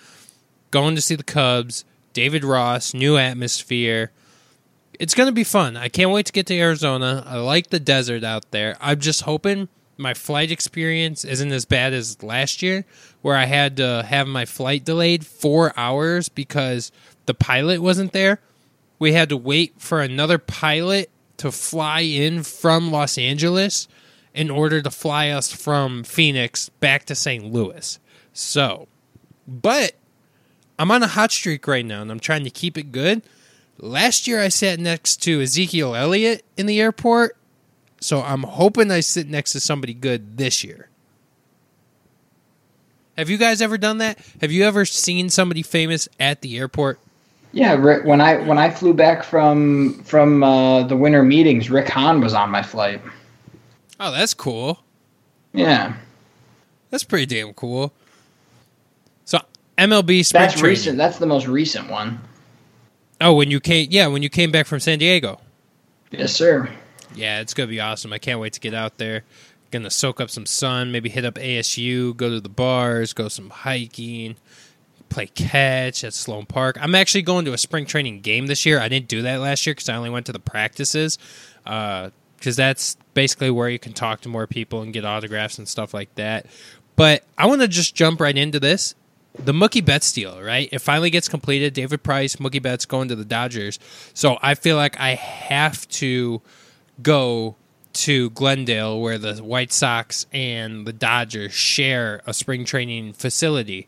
[0.71, 1.85] Going to see the Cubs.
[2.13, 4.11] David Ross, new atmosphere
[4.99, 5.77] it's going to be fun.
[5.77, 7.23] I can't wait to get to Arizona.
[7.25, 8.75] I like the desert out there.
[8.81, 12.85] I'm just hoping my flight experience isn't as bad as last year,
[13.21, 16.91] where I had to have my flight delayed four hours because
[17.25, 18.41] the pilot wasn't there.
[18.99, 23.87] We had to wait for another pilot to fly in from Los Angeles
[24.33, 27.51] in order to fly us from Phoenix back to St.
[27.51, 27.99] Louis.
[28.33, 28.87] So,
[29.47, 29.93] but
[30.77, 33.21] I'm on a hot streak right now and I'm trying to keep it good.
[33.77, 37.37] Last year I sat next to Ezekiel Elliott in the airport,
[38.01, 40.89] so I'm hoping I sit next to somebody good this year.
[43.17, 44.17] Have you guys ever done that?
[44.41, 46.99] Have you ever seen somebody famous at the airport?
[47.51, 51.89] Yeah, Rick, when I when I flew back from from uh, the winter meetings, Rick
[51.89, 53.01] Hahn was on my flight.
[53.99, 54.79] Oh, that's cool.
[55.53, 55.95] Yeah,
[56.89, 57.91] That's pretty damn cool.
[59.25, 59.39] So
[59.77, 60.69] MLB spring that's training.
[60.69, 60.97] recent.
[60.97, 62.19] That's the most recent one.
[63.19, 65.41] Oh, when you came, yeah, when you came back from San Diego.
[66.11, 66.69] Yes, sir.
[67.15, 68.13] Yeah, it's gonna be awesome.
[68.13, 69.23] I can't wait to get out there.
[69.71, 73.49] Gonna soak up some sun, maybe hit up ASU, go to the bars, go some
[73.49, 74.35] hiking,
[75.09, 76.77] play catch at Sloan Park.
[76.79, 78.79] I'm actually going to a spring training game this year.
[78.79, 81.17] I didn't do that last year because I only went to the practices.
[81.65, 85.67] Uh, Because that's basically where you can talk to more people and get autographs and
[85.67, 86.45] stuff like that.
[86.95, 88.95] But I want to just jump right into this.
[89.35, 90.67] The Mookie Betts deal, right?
[90.71, 91.73] It finally gets completed.
[91.73, 93.79] David Price, Mookie Betts going to the Dodgers.
[94.13, 96.41] So I feel like I have to
[97.01, 97.55] go
[97.93, 103.87] to Glendale where the White Sox and the Dodgers share a spring training facility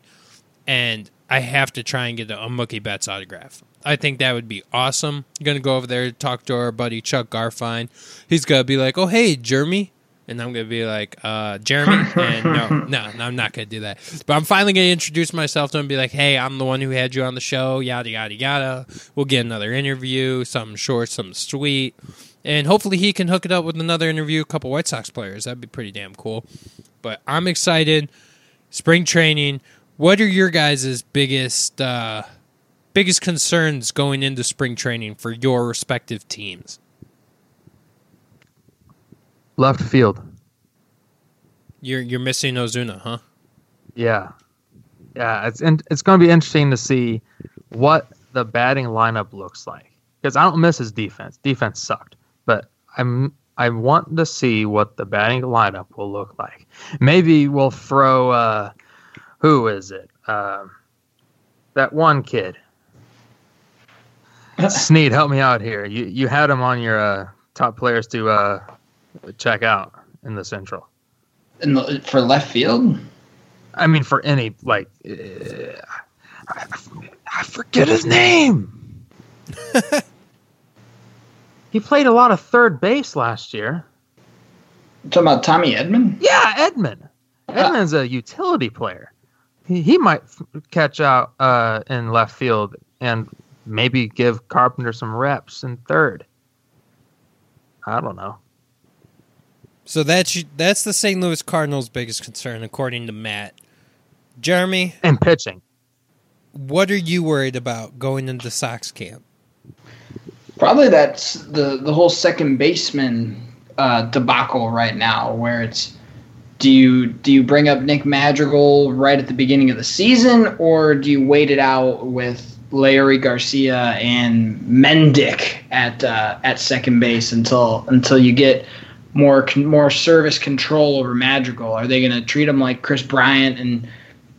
[0.66, 3.62] and I have to try and get a, Mookie Betts autograph.
[3.86, 5.24] I think that would be awesome.
[5.42, 7.88] Gonna go over there, talk to our buddy Chuck Garfien.
[8.28, 9.92] He's gonna be like, "Oh, hey, Jeremy,"
[10.28, 13.80] and I'm gonna be like, uh, "Jeremy," and no, no, no, I'm not gonna do
[13.80, 13.98] that.
[14.26, 16.82] But I'm finally gonna introduce myself to him and be like, "Hey, I'm the one
[16.82, 18.86] who had you on the show." Yada yada yada.
[19.14, 21.94] We'll get another interview, something short, something sweet,
[22.44, 25.44] and hopefully he can hook it up with another interview, a couple White Sox players.
[25.44, 26.44] That'd be pretty damn cool.
[27.00, 28.10] But I'm excited.
[28.68, 29.60] Spring training.
[29.96, 32.22] What are your guys' biggest uh,
[32.94, 36.78] biggest concerns going into spring training for your respective teams?
[39.56, 40.20] Left field.
[41.80, 43.18] You're you're missing Ozuna, huh?
[43.94, 44.32] Yeah,
[45.14, 45.46] yeah.
[45.46, 47.20] It's it's going to be interesting to see
[47.68, 51.38] what the batting lineup looks like because I don't miss his defense.
[51.42, 56.66] Defense sucked, but I'm I want to see what the batting lineup will look like.
[57.00, 58.70] Maybe we'll throw uh,
[59.42, 60.08] who is it?
[60.28, 60.70] Um,
[61.74, 62.56] that one kid.
[64.68, 65.84] Sneed, help me out here.
[65.84, 68.60] You you had him on your uh, top players to uh,
[69.36, 69.92] check out
[70.24, 70.86] in the Central.
[71.60, 72.98] In the, for left field,
[73.74, 75.80] I mean, for any like, uh,
[76.48, 76.66] I,
[77.34, 79.04] I forget his name.
[81.70, 83.84] he played a lot of third base last year.
[85.10, 86.16] talking about Tommy Edman.
[86.20, 87.08] Yeah, Edman.
[87.48, 89.11] Edman's a utility player.
[89.72, 90.22] He, he might
[90.70, 93.28] catch out uh, in left field and
[93.66, 96.24] maybe give Carpenter some reps in third.
[97.86, 98.36] I don't know.
[99.84, 101.20] So that's that's the St.
[101.20, 103.60] Louis Cardinals' biggest concern, according to Matt.
[104.40, 105.60] Jeremy, And pitching.
[106.52, 109.22] what are you worried about going into Sox camp?
[110.58, 113.36] Probably that's the the whole second baseman
[113.78, 115.96] uh, debacle right now, where it's
[116.62, 120.54] do you do you bring up Nick Madrigal right at the beginning of the season,
[120.60, 127.00] or do you wait it out with Leury Garcia and Mendick at uh, at second
[127.00, 128.64] base until until you get
[129.12, 131.72] more more service control over Madrigal?
[131.72, 133.88] Are they going to treat him like Kris Bryant and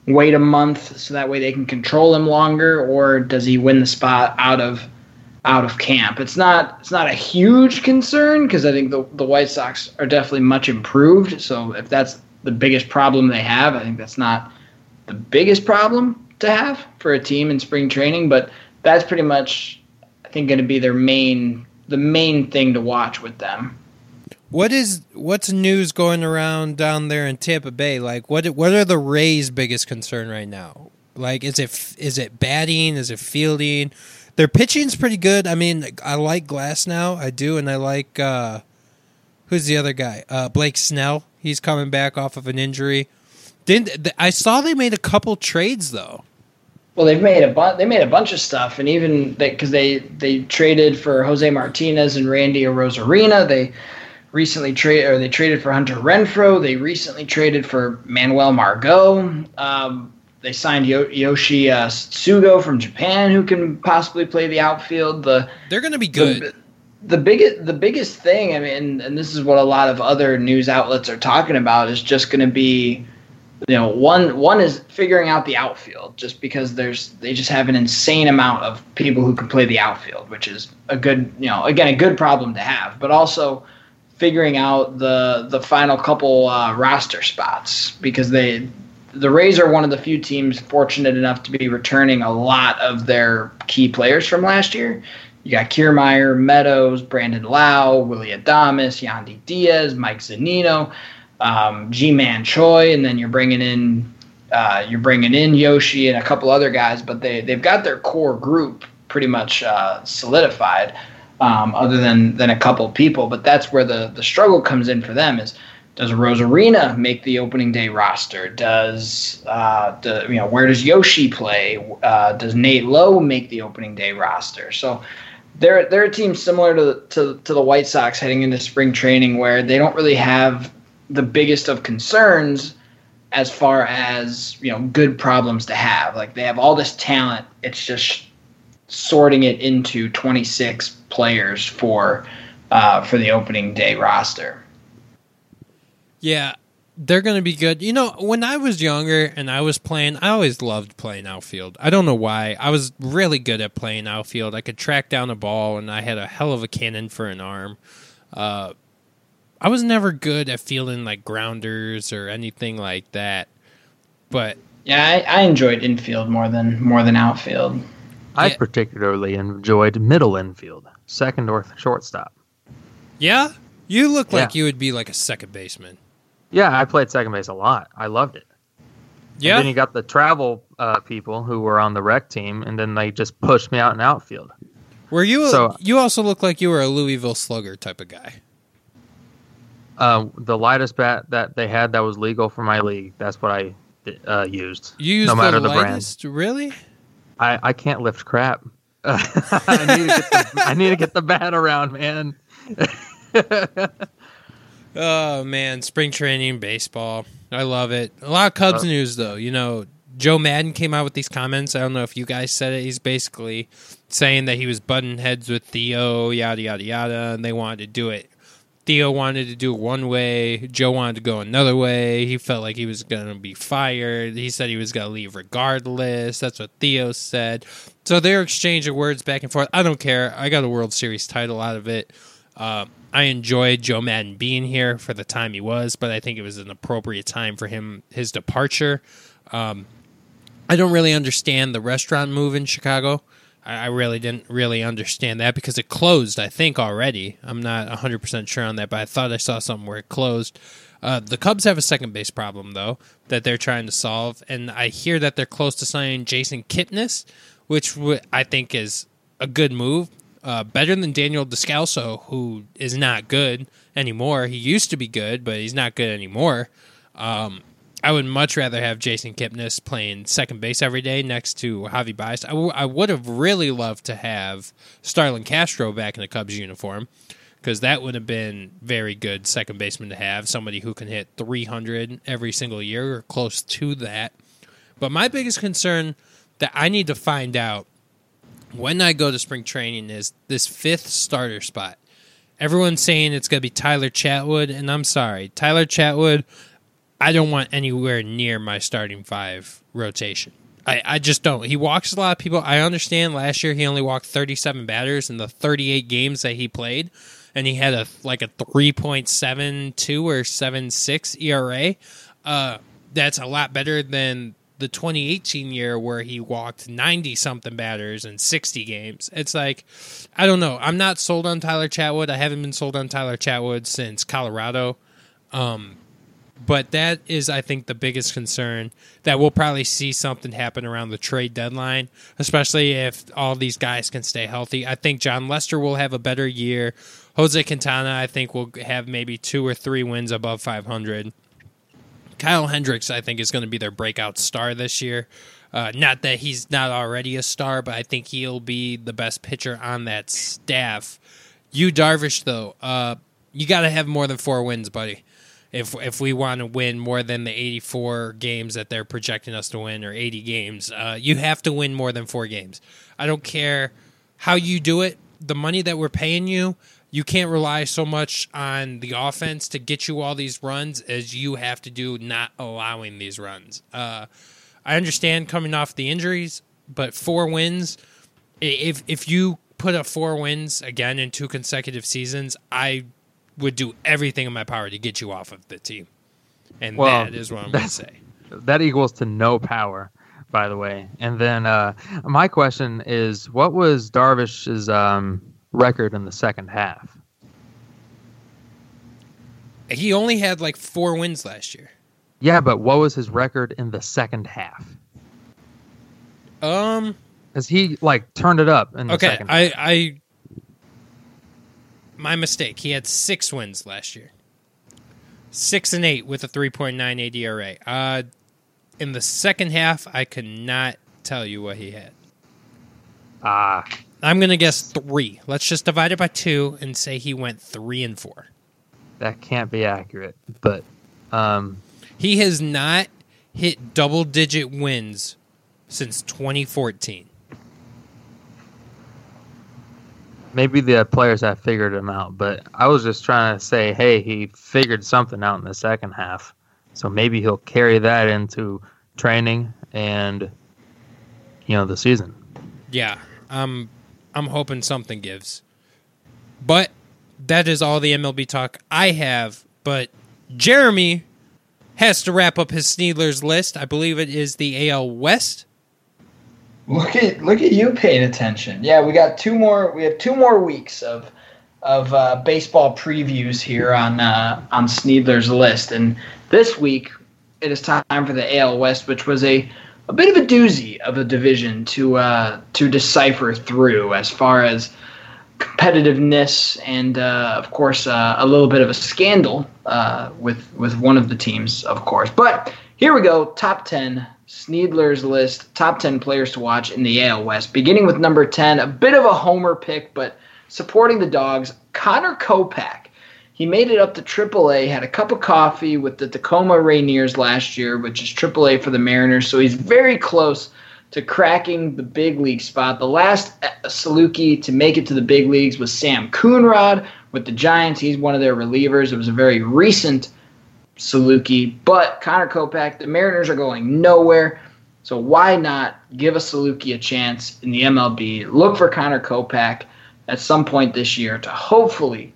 [0.08, 3.82] wait a month so that way they can control him longer, or does he win
[3.82, 4.88] the spot out of
[5.46, 6.20] out of camp?
[6.20, 10.06] It's not it's not a huge concern because I think the the White Sox are
[10.06, 11.42] definitely much improved.
[11.42, 14.52] So if that's the biggest problem they have, I think that's not
[15.06, 18.50] the biggest problem to have for a team in spring training, but
[18.84, 19.82] that's pretty much
[20.26, 23.78] I think going to be their main the main thing to watch with them.
[24.50, 28.00] What is what's news going around down there in Tampa Bay?
[28.00, 30.92] Like what what are the Rays' biggest concern right now?
[31.16, 32.96] Like is it is it batting?
[32.96, 33.92] Is it fielding?
[34.36, 35.46] Their pitching's pretty good.
[35.46, 37.17] I mean, I like Glasnow.
[37.17, 38.62] I do, and I like uh,
[39.48, 40.24] who's the other guy?
[40.28, 41.26] Uh, Blake Snell.
[41.39, 43.08] He's coming back off of an injury.
[43.65, 46.24] Didn't I saw they made a couple trades though?
[46.96, 47.78] Well, they've made a bunch.
[47.78, 51.50] They made a bunch of stuff, and even because they, they they traded for Jose
[51.50, 53.74] Martinez and Randy Arozarena, They
[54.32, 56.62] recently traded, or they traded for Hunter Renfroe.
[56.62, 59.46] They recently traded for Manuel Margot.
[59.58, 60.12] Um,
[60.44, 65.24] they signed Yoshi uh, Tsutsugo from Japan, who can possibly play the outfield.
[65.24, 66.42] The they're going to be good.
[66.42, 66.54] The,
[67.04, 70.38] the biggest the biggest thing, I mean, and this is what a lot of other
[70.38, 73.06] news outlets are talking about, is just going to be
[73.70, 77.70] you know one one is figuring out the outfield just because there's they just have
[77.70, 81.48] an insane amount of people who can play the outfield which is a good you
[81.48, 83.64] know again a good problem to have but also
[84.18, 88.68] figuring out the the final couple uh, roster spots because they
[89.13, 92.80] the Rays are one of the few teams fortunate enough to be returning a lot
[92.80, 95.04] of their key players from last year.
[95.43, 100.93] You got Kiermaier, Meadows, Brandon Lowe, Willy Adames, Yandy Diaz, Mike Zunino
[101.43, 104.12] um, Ji-Man Choi, and then you're bringing in
[104.52, 107.99] uh, you're bringing in Yoshi and a couple other guys, but they they've got their
[107.99, 110.95] core group pretty much uh, solidified,
[111.41, 113.28] um, other than than a couple people.
[113.28, 115.56] But that's where the the struggle comes in for them is.
[115.96, 118.50] Does Arozarena make the opening day roster?
[118.50, 121.86] Does uh, the, you know where does Yoshi play?
[122.02, 124.72] Uh, does Nate Lowe make the opening day roster?
[124.72, 125.04] So
[125.60, 129.38] they're they're a team similar to, to to the White Sox heading into spring training,
[129.38, 130.74] where they don't really have
[131.12, 132.74] the biggest of concerns
[133.34, 137.46] as far as you know good problems to have like they have all this talent
[137.64, 138.26] it's just
[138.88, 142.26] sorting it into 26 players for
[142.72, 144.62] uh, for the opening day roster
[146.24, 146.54] yeah
[146.96, 150.16] they're going to be good you know when i was younger and i was playing
[150.18, 154.08] i always loved playing outfield i don't know why i was really good at playing
[154.08, 157.10] outfield i could track down a ball and i had a hell of a cannon
[157.10, 157.78] for an arm
[158.34, 158.74] uh,
[159.64, 163.48] I was never good at fielding like grounders or anything like that.
[164.30, 167.82] But yeah, I, I enjoyed infield more than more than outfield.
[168.36, 168.58] I yeah.
[168.58, 172.34] particularly enjoyed middle infield, second or shortstop.
[173.20, 173.54] Yeah,
[173.88, 175.98] you look like you would be like a second baseman.
[176.54, 177.89] Yeah, I played second base a lot.
[177.98, 178.46] I loved it.
[179.39, 179.54] Yeah.
[179.56, 182.78] And then you got the travel uh, people who were on the rec team, and
[182.78, 184.52] then they just pushed me out in outfield.
[185.10, 185.50] Were you?
[185.50, 188.36] So, you also look like you were a Louisville Slugger type of guy.
[189.98, 193.13] Uh, the lightest bat that they had that was legal for my league.
[193.18, 193.76] That's what I
[194.28, 194.94] uh, used.
[195.00, 196.36] You used no matter the, the lightest, brand.
[196.36, 196.72] Really?
[197.39, 198.63] I, I can't lift crap.
[199.04, 202.36] I, need the, I need to get the bat around, man.
[204.96, 207.26] oh man, spring training, baseball.
[207.52, 208.12] I love it.
[208.22, 209.36] A lot of Cubs uh, news though.
[209.36, 209.86] You know,
[210.18, 211.76] Joe Maddon came out with these comments.
[211.76, 212.84] I don't know if you guys said it.
[212.84, 213.70] He's basically
[214.10, 217.88] saying that he was butting heads with Theo, yada yada yada, and they wanted to
[217.88, 218.30] do it
[218.86, 220.68] Theo wanted to do it one way.
[220.68, 222.26] Joe wanted to go another way.
[222.26, 224.36] He felt like he was going to be fired.
[224.36, 226.40] He said he was going to leave regardless.
[226.40, 227.66] That's what Theo said.
[228.04, 229.70] So they're exchanging words back and forth.
[229.72, 230.34] I don't care.
[230.36, 232.12] I got a World Series title out of it.
[232.58, 236.39] Uh, I enjoyed Joe Maddon being here for the time he was, but I think
[236.39, 239.04] it was an appropriate time for him his departure.
[239.52, 239.86] Um,
[240.67, 243.21] I don't really understand the restaurant move in Chicago.
[243.65, 247.38] I really didn't really understand that because it closed, I think, already.
[247.43, 250.60] I'm not 100% sure on that, but I thought I saw something where it closed.
[251.02, 252.97] Uh, the Cubs have a second base problem, though,
[253.30, 254.43] that they're trying to solve.
[254.49, 257.23] And I hear that they're close to signing Jason Kipnis,
[257.67, 259.06] which w- I think is
[259.39, 260.10] a good move.
[260.44, 264.48] Uh, better than Daniel Descalso, who is not good anymore.
[264.48, 266.70] He used to be good, but he's not good anymore.
[267.16, 267.62] Um,
[268.04, 272.16] I would much rather have Jason Kipnis playing second base every day next to Javi
[272.16, 272.44] Baez.
[272.44, 276.60] I, w- I would have really loved to have Starlin Castro back in the Cubs
[276.60, 277.08] uniform
[277.62, 280.50] because that would have been very good second baseman to have.
[280.50, 284.34] Somebody who can hit 300 every single year or close to that.
[285.00, 286.16] But my biggest concern
[286.60, 287.88] that I need to find out
[288.76, 291.98] when I go to spring training is this fifth starter spot.
[292.60, 295.50] Everyone's saying it's going to be Tyler Chatwood, and I'm sorry.
[295.50, 296.44] Tyler Chatwood,
[297.20, 300.54] I don't want anywhere near my starting five rotation.
[300.86, 301.64] I, I just don't.
[301.66, 302.62] He walks a lot of people.
[302.64, 306.68] I understand last year he only walked 37 batters in the 38 games that he
[306.68, 307.10] played,
[307.56, 311.96] and he had a like a 3.72 or 76 ERA.
[312.44, 312.78] Uh,
[313.14, 318.38] that's a lot better than the 2018 year where he walked 90 something batters in
[318.38, 319.30] 60 games.
[319.34, 319.86] It's like,
[320.36, 320.78] I don't know.
[320.82, 322.30] I'm not sold on Tyler Chatwood.
[322.30, 324.98] I haven't been sold on Tyler Chatwood since Colorado.
[325.52, 325.98] Um,
[326.66, 328.92] but that is, I think, the biggest concern
[329.24, 332.10] that we'll probably see something happen around the trade deadline,
[332.40, 334.86] especially if all these guys can stay healthy.
[334.86, 336.94] I think Jon Lester will have a better year.
[337.36, 341.34] Jose Quintana, I think, will have maybe two or three wins above 500.
[342.44, 345.30] Kyle Hendricks, I think, is going to be their breakout star this year.
[345.72, 349.42] Uh, not that he's not already a star, but I think he'll be the best
[349.42, 351.22] pitcher on that staff.
[351.72, 353.16] Yu Darvish, though, uh,
[353.54, 355.24] you got to have more than four wins, buddy.
[355.72, 359.70] If if we want to win more than the 84 games that they're projecting us
[359.70, 362.82] to win, or 80 games, uh, you have to win more than four games.
[363.18, 363.94] I don't care
[364.36, 365.18] how you do it.
[365.40, 366.76] The money that we're paying you,
[367.13, 371.36] you can't rely so much on the offense to get you all these runs as
[371.36, 373.84] you have to do not allowing these runs.
[373.93, 374.26] Uh,
[374.84, 377.99] I understand coming off the injuries, but four wins.
[378.60, 383.06] If if you put up four wins again in two consecutive seasons, I
[383.60, 386.08] would do everything in my power to get you off of the team.
[386.82, 388.21] And well, that is what I'm going to say.
[388.49, 390.10] That equals to no power,
[390.49, 391.08] by the way.
[391.19, 397.18] And then uh, my question is, what was Darvish's um, record in the second half.
[399.90, 401.92] He only had like four wins last year.
[402.40, 404.86] Yeah, but what was his record in the second half?
[406.62, 407.16] Um,
[407.52, 409.38] because he like turned it up in the okay.
[409.48, 410.22] I, I,
[412.18, 412.80] my mistake.
[412.80, 414.32] He had six wins last year.
[415.52, 417.76] Six and eight with a three point nine ERA.
[417.86, 418.24] Uh,
[419.00, 422.12] in the second half, I could not tell you what he had.
[423.44, 423.86] Ah,
[424.24, 425.42] I'm going to guess three.
[425.48, 428.48] Let's just divide it by two and say he went three and four.
[429.20, 430.84] That can't be accurate, but
[431.34, 431.78] um,
[432.18, 433.08] he has not
[433.54, 435.36] hit double digit wins
[435.90, 437.30] since 2014.
[440.54, 444.22] Maybe the players have figured him out, but I was just trying to say, hey,
[444.22, 446.54] he figured something out in the second half.
[446.94, 448.82] So maybe he'll carry that into
[449.18, 450.50] training and
[451.66, 452.36] you know the season.
[452.92, 453.18] Yeah,
[453.50, 453.90] um,
[454.36, 455.62] I'm hoping something gives.
[456.65, 456.91] But
[457.46, 459.65] that is all the MLB talk I have.
[459.84, 460.10] But
[460.56, 461.24] Jeremy
[461.96, 463.78] has to wrap up his Sneedlers list.
[463.78, 465.65] I believe it is the AL West.
[466.88, 468.84] Look at look at you paying attention.
[468.84, 469.91] Yeah, we got two more.
[469.91, 471.32] We have two more weeks of
[471.82, 476.17] of uh, baseball previews here on uh, on Sneedler's list, and
[476.50, 477.10] this week
[477.62, 479.69] it is time for the AL West, which was a
[480.10, 484.63] a bit of a doozy of a division to uh, to decipher through as far
[484.63, 484.94] as
[485.60, 491.00] competitiveness and uh, of course uh, a little bit of a scandal uh, with with
[491.00, 492.30] one of the teams, of course.
[492.30, 497.24] But here we go, top ten Sneedler's list, top ten players to watch in the
[497.24, 497.74] AL West.
[497.74, 500.38] Beginning with number ten, a bit of a homer pick, but
[500.68, 503.03] supporting the dogs, Connor Kopech
[503.54, 507.38] he made it up to AAA, had a cup of coffee with the Tacoma Rainiers
[507.38, 509.48] last year, which is AAA for the Mariners.
[509.48, 510.72] So he's very close
[511.12, 512.98] to cracking the big league spot.
[512.98, 517.46] The last uh, Saluki to make it to the big leagues was Sam Coonrod with
[517.46, 518.00] the Giants.
[518.00, 519.12] He's one of their relievers.
[519.12, 520.30] It was a very recent
[520.98, 524.60] Saluki, but Connor Kopech, the Mariners are going nowhere.
[525.04, 528.52] So why not give a Saluki a chance in the MLB?
[528.52, 529.84] Look for Connor Kopech
[530.28, 532.34] at some point this year to hopefully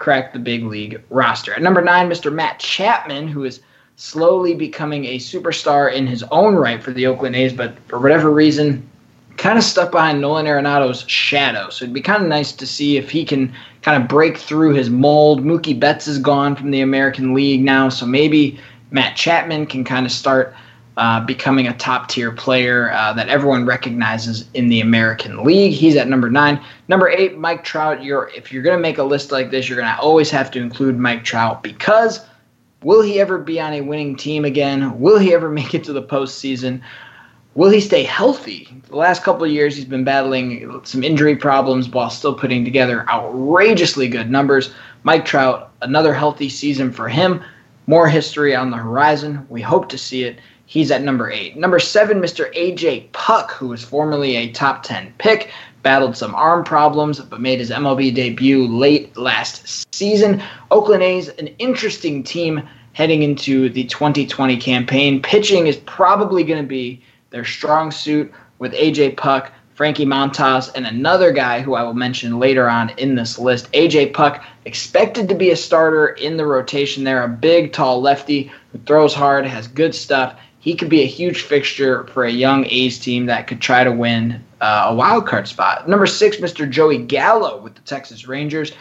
[0.00, 1.54] crack the big league roster.
[1.54, 2.32] At number nine, Mr.
[2.32, 3.60] Matt Chapman, who is
[3.94, 8.32] slowly becoming a superstar in his own right for the Oakland A's, but for whatever
[8.32, 8.88] reason,
[9.36, 11.70] kind of stuck behind Nolan Arenado's shadow.
[11.70, 14.74] So it'd be kind of nice to see if he can kind of break through
[14.74, 15.44] his mold.
[15.44, 18.58] Mookie Betts is gone from the American League now, so maybe
[18.90, 20.54] Matt Chapman can kind of start–
[20.96, 25.72] uh, becoming a top tier player uh, that everyone recognizes in the American League.
[25.72, 26.60] He's at number nine.
[26.88, 28.02] Number eight, Mike Trout.
[28.02, 30.50] You're if you're going to make a list like this, you're going to always have
[30.52, 32.20] to include Mike Trout because
[32.82, 34.98] will he ever be on a winning team again?
[35.00, 36.82] Will he ever make it to the postseason?
[37.54, 38.68] Will he stay healthy?
[38.88, 43.08] The last couple of years, he's been battling some injury problems while still putting together
[43.08, 44.72] outrageously good numbers.
[45.02, 47.42] Mike Trout, another healthy season for him.
[47.86, 49.46] More history on the horizon.
[49.48, 50.38] We hope to see it.
[50.70, 51.56] He's at number eight.
[51.56, 52.54] Number seven, Mr.
[52.54, 55.50] AJ Puk, who was formerly a top 10 pick.
[55.82, 60.40] battled some arm problems, but made his MLB debut late last season.
[60.70, 62.62] Oakland A's, an interesting team
[62.92, 65.20] heading into the 2020 campaign.
[65.20, 70.86] Pitching is probably going to be their strong suit with AJ Puk, Frankie Montas, and
[70.86, 73.72] another guy who I will mention later on in this list.
[73.72, 78.52] AJ Puk, expected to be a starter in the rotation there, a big, tall lefty
[78.70, 80.38] who throws hard, has good stuff.
[80.60, 83.90] He could be a huge fixture for a young A's team that could try to
[83.90, 85.88] win uh, a wild card spot.
[85.88, 86.68] Number six, Mr.
[86.68, 88.72] Joey Gallo with the Texas Rangers.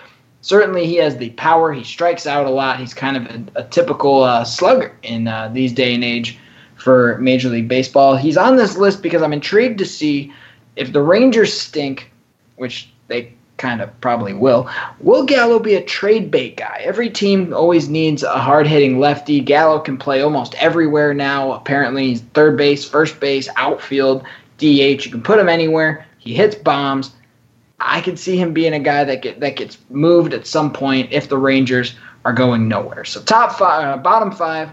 [0.41, 1.71] Certainly, he has the power.
[1.71, 2.80] He strikes out a lot.
[2.80, 6.38] He's kind of a, a typical uh, slugger in uh, these day and age
[6.75, 8.15] for Major League Baseball.
[8.15, 10.34] He's on this list because I'm intrigued to see
[10.75, 12.11] if the Rangers stink,
[12.55, 14.68] which they kind of probably will,
[14.99, 16.82] will Gallo be a trade bait guy?
[16.84, 19.41] Every team always needs a hard hitting lefty.
[19.41, 21.51] Gallo can play almost everywhere now.
[21.51, 24.24] Apparently, he's third base, first base, outfield,
[24.57, 25.05] DH.
[25.05, 26.05] You can put him anywhere.
[26.18, 27.12] He hits bombs.
[27.80, 31.12] I could see him being a guy that get that gets moved at some point
[31.12, 31.95] if the Rangers
[32.26, 33.05] are going nowhere.
[33.05, 34.72] So top five, uh, bottom five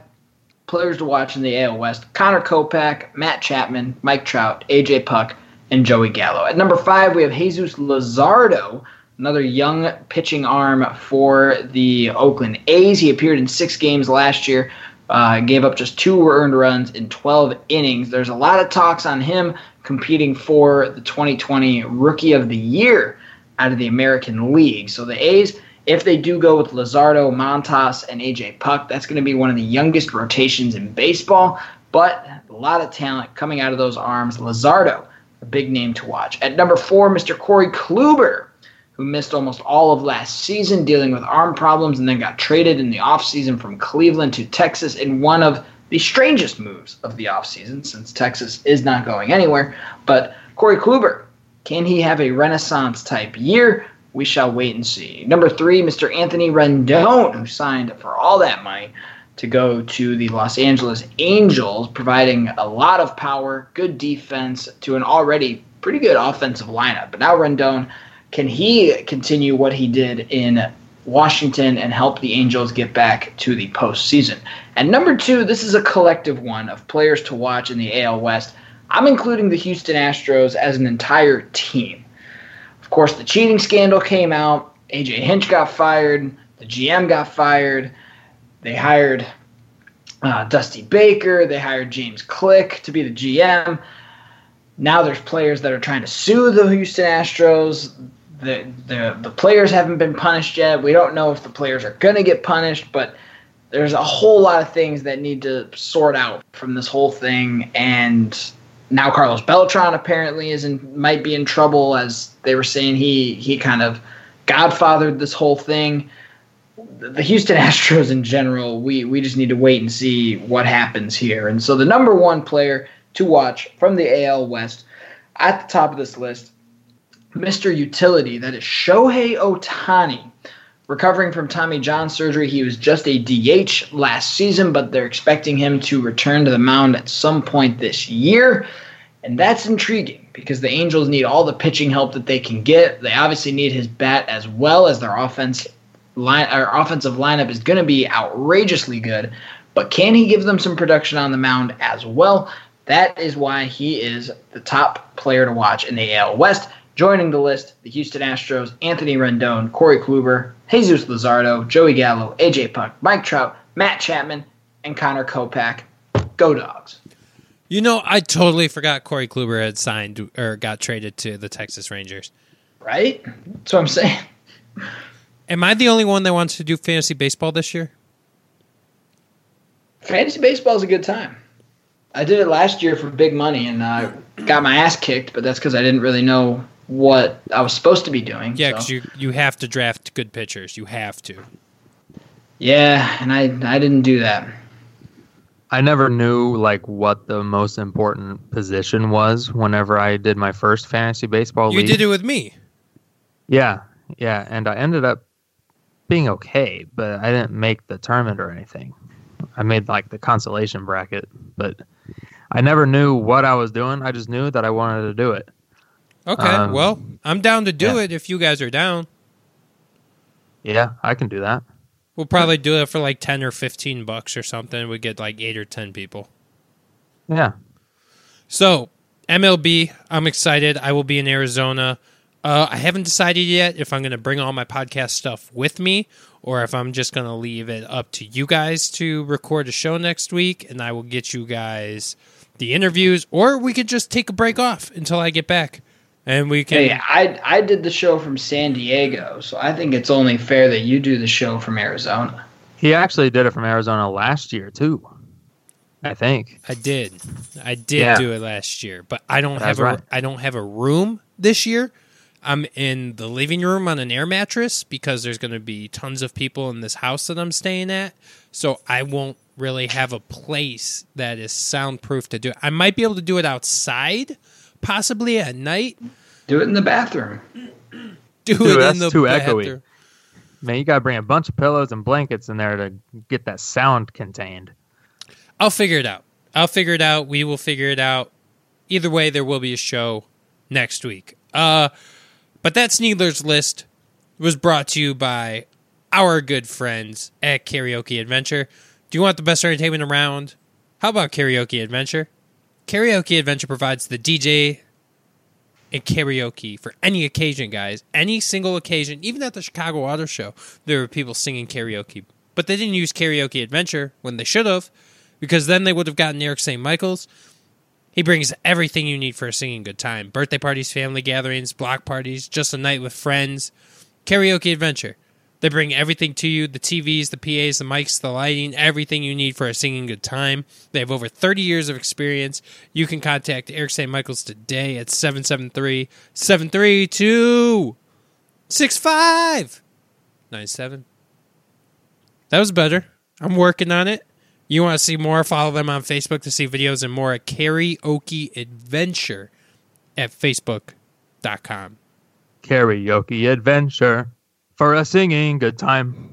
[0.66, 5.36] players to watch in the AL West: Connor Kopech, Matt Chapman, Mike Trout, AJ Puk,
[5.70, 6.46] and Joey Gallo.
[6.46, 8.84] At number five, we have Jesus Luzardo,
[9.18, 12.98] another young pitching arm for the Oakland A's.
[12.98, 14.70] He appeared in six games last year,
[15.10, 18.10] uh, gave up just two earned runs in 12 innings.
[18.10, 23.18] There's a lot of talks on him competing for the 2020 Rookie of the Year
[23.58, 24.90] out of the American League.
[24.90, 25.58] So the A's.
[25.86, 29.50] If they do go with Luzardo, Montas, and AJ Puk, that's going to be one
[29.50, 31.60] of the youngest rotations in baseball,
[31.92, 34.38] but a lot of talent coming out of those arms.
[34.38, 35.06] Luzardo,
[35.50, 36.40] big name to watch.
[36.42, 37.38] At number four, Mr.
[37.38, 38.46] Corey Kluber,
[38.92, 42.80] who missed almost all of last season dealing with arm problems and then got traded
[42.80, 47.26] in the offseason from Cleveland to Texas in one of the strangest moves of the
[47.26, 49.74] offseason since Texas is not going anywhere.
[50.04, 51.24] But Corey Kluber,
[51.64, 53.86] can he have a renaissance type year?
[54.14, 55.24] We shall wait and see.
[55.26, 56.14] Number three, Mr.
[56.14, 58.90] Anthony Rendon, who signed for all that money
[59.36, 64.96] to go to the Los Angeles Angels, providing a lot of power, good defense to
[64.96, 67.10] an already pretty good offensive lineup.
[67.10, 67.88] But now Rendon,
[68.32, 70.72] can he continue what he did in
[71.04, 74.38] Washington and help the Angels get back to the postseason?
[74.74, 78.20] And number two, this is a collective one of players to watch in the AL
[78.20, 78.54] West.
[78.90, 82.04] I'm including the Houston Astros as an entire team.
[82.80, 84.74] Of course, the cheating scandal came out.
[84.90, 86.34] AJ Hinch got fired.
[86.58, 87.92] The GM got fired.
[88.62, 89.26] They hired
[90.22, 91.46] uh, Dusty Baker.
[91.46, 93.80] They hired James Click to be the GM.
[94.78, 97.92] Now there's players that are trying to sue the Houston Astros.
[98.40, 100.82] The, the, the players haven't been punished yet.
[100.82, 103.16] We don't know if the players are going to get punished, but
[103.70, 107.70] there's a whole lot of things that need to sort out from this whole thing.
[107.74, 108.38] And
[108.90, 113.34] now Carlos Beltran apparently is in, might be in trouble, as they were saying he
[113.34, 114.00] he kind of
[114.46, 116.08] godfathered this whole thing
[116.98, 121.16] the Houston Astros in general, we we just need to wait and see what happens
[121.16, 121.48] here.
[121.48, 124.84] And so the number one player to watch from the AL West
[125.36, 126.52] at the top of this list,
[127.34, 127.74] Mr.
[127.74, 130.30] Utility, that is Shohei Ohtani.
[130.88, 135.58] Recovering from Tommy John surgery, he was just a DH last season, but they're expecting
[135.58, 138.64] him to return to the mound at some point this year.
[139.24, 143.02] And that's intriguing because the Angels need all the pitching help that they can get.
[143.02, 145.66] They obviously need his bat as well as their offense
[146.16, 149.32] line, our offensive lineup is going to be outrageously good,
[149.74, 152.52] but can he give them some production on the mound as well?
[152.86, 156.68] That is why he is the top player to watch in the AL West.
[156.94, 162.72] Joining the list, the Houston Astros, Anthony Rendon, Corey Kluber, Jesus Luzardo, Joey Gallo, AJ
[162.72, 164.44] Puk, Mike Trout, Matt Chapman,
[164.82, 165.82] and Connor Kopech.
[166.38, 167.00] Go Dogs.
[167.68, 171.90] You know, I totally forgot Corey Kluber had signed or got traded to the Texas
[171.90, 172.30] Rangers.
[172.80, 173.22] Right?
[173.24, 174.20] That's what I'm saying.
[175.48, 177.92] Am I the only one that wants to do fantasy baseball this year?
[180.00, 181.36] Fantasy baseball is a good time.
[182.14, 184.12] I did it last year for big money and I uh,
[184.46, 188.04] got my ass kicked, but that's because I didn't really know what I was supposed
[188.06, 188.56] to be doing.
[188.56, 188.94] Yeah, because so.
[188.94, 190.76] you you have to draft good pitchers.
[190.76, 191.42] You have to.
[192.58, 193.42] Yeah, and I
[193.74, 194.48] I didn't do that.
[195.70, 200.86] I never knew like what the most important position was whenever I did my first
[200.86, 201.88] fantasy baseball you league.
[201.88, 202.54] did it with me.
[203.48, 203.80] Yeah,
[204.16, 205.25] yeah, and I ended up
[206.08, 208.94] being okay, but I didn't make the tournament or anything.
[209.56, 211.80] I made like the consolation bracket, but
[212.50, 214.02] I never knew what I was doing.
[214.02, 215.48] I just knew that I wanted to do it.
[216.26, 218.02] Okay, um, well, I'm down to do yeah.
[218.02, 219.06] it if you guys are down.
[220.62, 221.62] Yeah, I can do that.
[222.16, 224.88] We'll probably do it for like 10 or 15 bucks or something.
[224.88, 226.28] We get like 8 or 10 people.
[227.28, 227.52] Yeah.
[228.48, 228.88] So,
[229.28, 230.78] MLB, I'm excited.
[230.78, 231.98] I will be in Arizona
[232.46, 235.80] Uh, I haven't decided yet if I'm going to bring all my podcast stuff with
[235.80, 236.06] me
[236.42, 239.72] or if I'm just going to leave it up to you guys to record a
[239.72, 242.14] show next week and I will get you guys
[242.58, 245.80] the interviews or we could just take a break off until I get back
[246.24, 249.92] and we can Hey, I I did the show from San Diego, so I think
[249.92, 252.46] it's only fair that you do the show from Arizona.
[252.76, 255.04] He actually did it from Arizona last year too.
[256.04, 256.60] I think.
[256.68, 257.12] I did.
[257.64, 258.18] I did Yeah.
[258.18, 260.00] do it last year, but I don't That's have a right.
[260.12, 261.90] I don't have a room this year.
[262.46, 266.22] I'm in the living room on an air mattress because there's going to be tons
[266.22, 268.14] of people in this house that I'm staying at.
[268.52, 272.56] So I won't really have a place that is soundproof to do it.
[272.62, 274.36] I might be able to do it outside,
[274.80, 275.98] possibly at night.
[276.46, 277.40] Do it in the bathroom.
[278.44, 279.60] Do Dude, it in that's the too bathroom.
[279.60, 279.82] echoey.
[280.62, 282.94] Man, you gotta bring a bunch of pillows and blankets in there to
[283.28, 284.72] get that sound contained.
[285.58, 286.22] I'll figure it out.
[286.54, 287.26] I'll figure it out.
[287.26, 288.32] We will figure it out.
[288.88, 290.24] Either way, there will be a show
[290.70, 291.36] next week.
[291.52, 291.88] Uh,
[292.66, 293.84] but that Sneedler's list
[294.40, 295.66] was brought to you by
[296.12, 298.68] our good friends at Karaoke Adventure.
[299.08, 300.56] Do you want the best entertainment around?
[300.98, 302.28] How about Karaoke Adventure?
[302.88, 304.80] Karaoke Adventure provides the DJ
[305.92, 308.02] and karaoke for any occasion, guys.
[308.12, 310.52] Any single occasion, even at the Chicago Auto Show,
[310.86, 312.24] there were people singing karaoke.
[312.56, 314.90] But they didn't use Karaoke Adventure when they should have,
[315.38, 316.82] because then they would have gotten Eric St.
[316.82, 317.28] Michaels.
[318.16, 322.06] He brings everything you need for a singing good time birthday parties, family gatherings, block
[322.06, 323.72] parties, just a night with friends.
[324.24, 325.18] Karaoke Adventure.
[325.60, 329.34] They bring everything to you the TVs, the PAs, the mics, the lighting, everything you
[329.34, 330.64] need for a singing good time.
[330.92, 332.62] They have over 30 years of experience.
[332.92, 334.10] You can contact Eric St.
[334.10, 337.96] Michaels today at 773 732
[338.68, 341.04] 6597.
[342.48, 343.04] That was better.
[343.40, 344.26] I'm working on it.
[344.68, 345.44] You want to see more?
[345.44, 349.50] Follow them on Facebook to see videos and more at Karaoke Adventure
[350.16, 351.98] at Facebook.com.
[352.62, 354.28] Karaoke adventure
[354.74, 356.32] for a singing good time.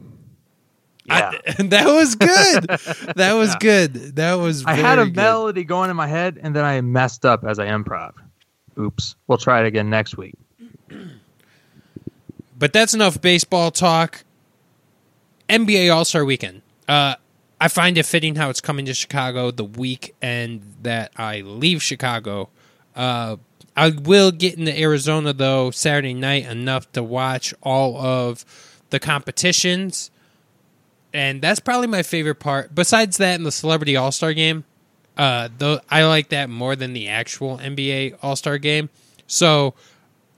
[1.06, 1.32] Yeah.
[1.48, 3.14] I, that was good.
[3.16, 3.94] That was good.
[4.16, 4.66] That was.
[4.66, 5.16] I had a good.
[5.16, 8.14] melody going in my head and then I messed up as I improv.
[8.80, 9.16] Oops.
[9.28, 10.34] We'll try it again next week.
[12.58, 14.24] But that's enough baseball talk.
[15.50, 16.62] NBA All Star Weekend.
[16.88, 17.16] Uh,
[17.64, 22.50] I find it fitting how it's coming to Chicago the weekend that I leave Chicago.
[22.94, 23.38] Uh,
[23.74, 28.44] I will get into Arizona though Saturday night enough to watch all of
[28.90, 30.12] the competitions,
[31.14, 32.76] and that's probably my favorite part.
[32.76, 34.66] Besides that, and the Celebrity All Star Game,
[35.16, 38.90] uh, though I like that more than the actual NBA All Star Game.
[39.26, 39.74] So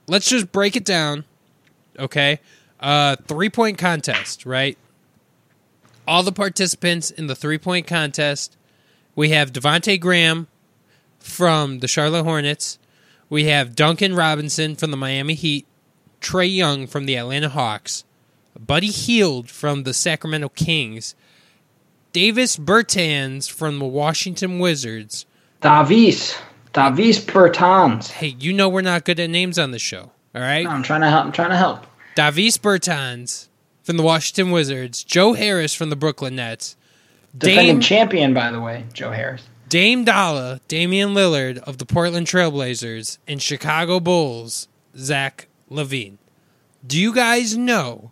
[0.06, 1.24] let's just break it down
[1.98, 2.38] okay?
[2.78, 4.76] Uh, three point contest, right?
[6.06, 8.56] All the participants in the three point contest,
[9.14, 10.46] we have Devonte Graham
[11.18, 12.78] from the Charlotte Hornets,
[13.28, 15.66] we have Duncan Robinson from the Miami Heat,
[16.20, 18.04] Trae Young from the Atlanta Hawks,
[18.58, 21.14] Buddy Hield from the Sacramento Kings,
[22.12, 25.26] Davis Bertans from the Washington Wizards.
[25.60, 26.36] Davis.
[26.72, 28.10] Davis Bertans.
[28.10, 30.64] Hey, you know we're not good at names on the show, all right?
[30.64, 31.26] No, I'm trying to help.
[31.26, 31.86] I'm trying to help.
[32.14, 33.48] Davis Bertans
[33.86, 36.76] from the Washington Wizards, Joe Harris from the Brooklyn Nets,
[37.38, 39.46] Defending Dame, champion, by the way, Joe Harris.
[39.68, 44.66] Dame Dolla, Damian Lillard of the Portland Trailblazers, and Chicago Bulls,
[44.96, 46.18] Zach LaVine.
[46.84, 48.10] Do you guys know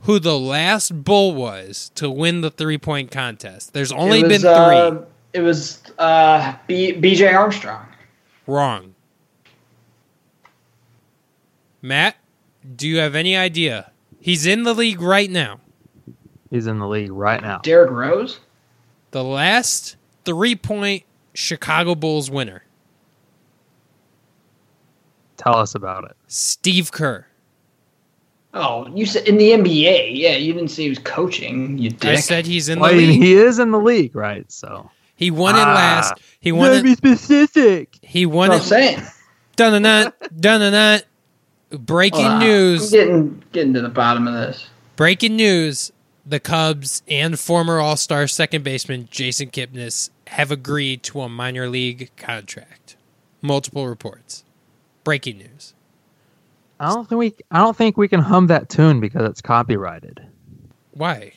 [0.00, 3.72] who the last Bull was to win the three point contest?
[3.72, 4.50] There's only was, been three.
[4.50, 4.98] Uh,
[5.32, 7.32] it was uh, B- B.J.
[7.32, 7.86] Armstrong.
[8.46, 8.94] Wrong.
[11.80, 12.16] Matt,
[12.76, 13.91] do you have any idea?
[14.22, 15.58] He's in the league right now.
[16.48, 17.58] He's in the league right now.
[17.58, 18.38] Derrick Rose.
[19.10, 21.02] The last three point
[21.34, 22.62] Chicago Bulls winner,
[25.36, 26.16] Tell us about it.
[26.28, 27.26] Steve Kerr.
[28.54, 30.10] Oh, you said in the NBA.
[30.12, 31.78] Yeah, you didn't say he was coaching.
[31.78, 32.10] You dick.
[32.10, 33.20] I said he's in the league.
[33.22, 34.50] he is in the league, right?
[34.52, 35.74] So He won it Ah.
[35.74, 36.14] last.
[36.40, 37.98] He you won gotta be specific.
[38.02, 38.64] He That's won what I'm it.
[38.64, 39.02] saying.
[39.56, 41.00] Dun dun dun dun dun.
[41.72, 42.42] Breaking Hold on.
[42.42, 42.90] I'm news.
[42.90, 44.68] getting getting to the bottom of this.
[44.96, 45.92] Breaking news.
[46.24, 51.68] The Cubs and former All Star second baseman Jason Kipnis have agreed to a minor
[51.68, 52.96] league contract.
[53.40, 54.44] Multiple reports.
[55.02, 55.74] Breaking news.
[56.78, 57.34] I don't think we.
[57.50, 60.24] I don't think we can hum that tune because it's copyrighted.
[60.92, 61.32] Why?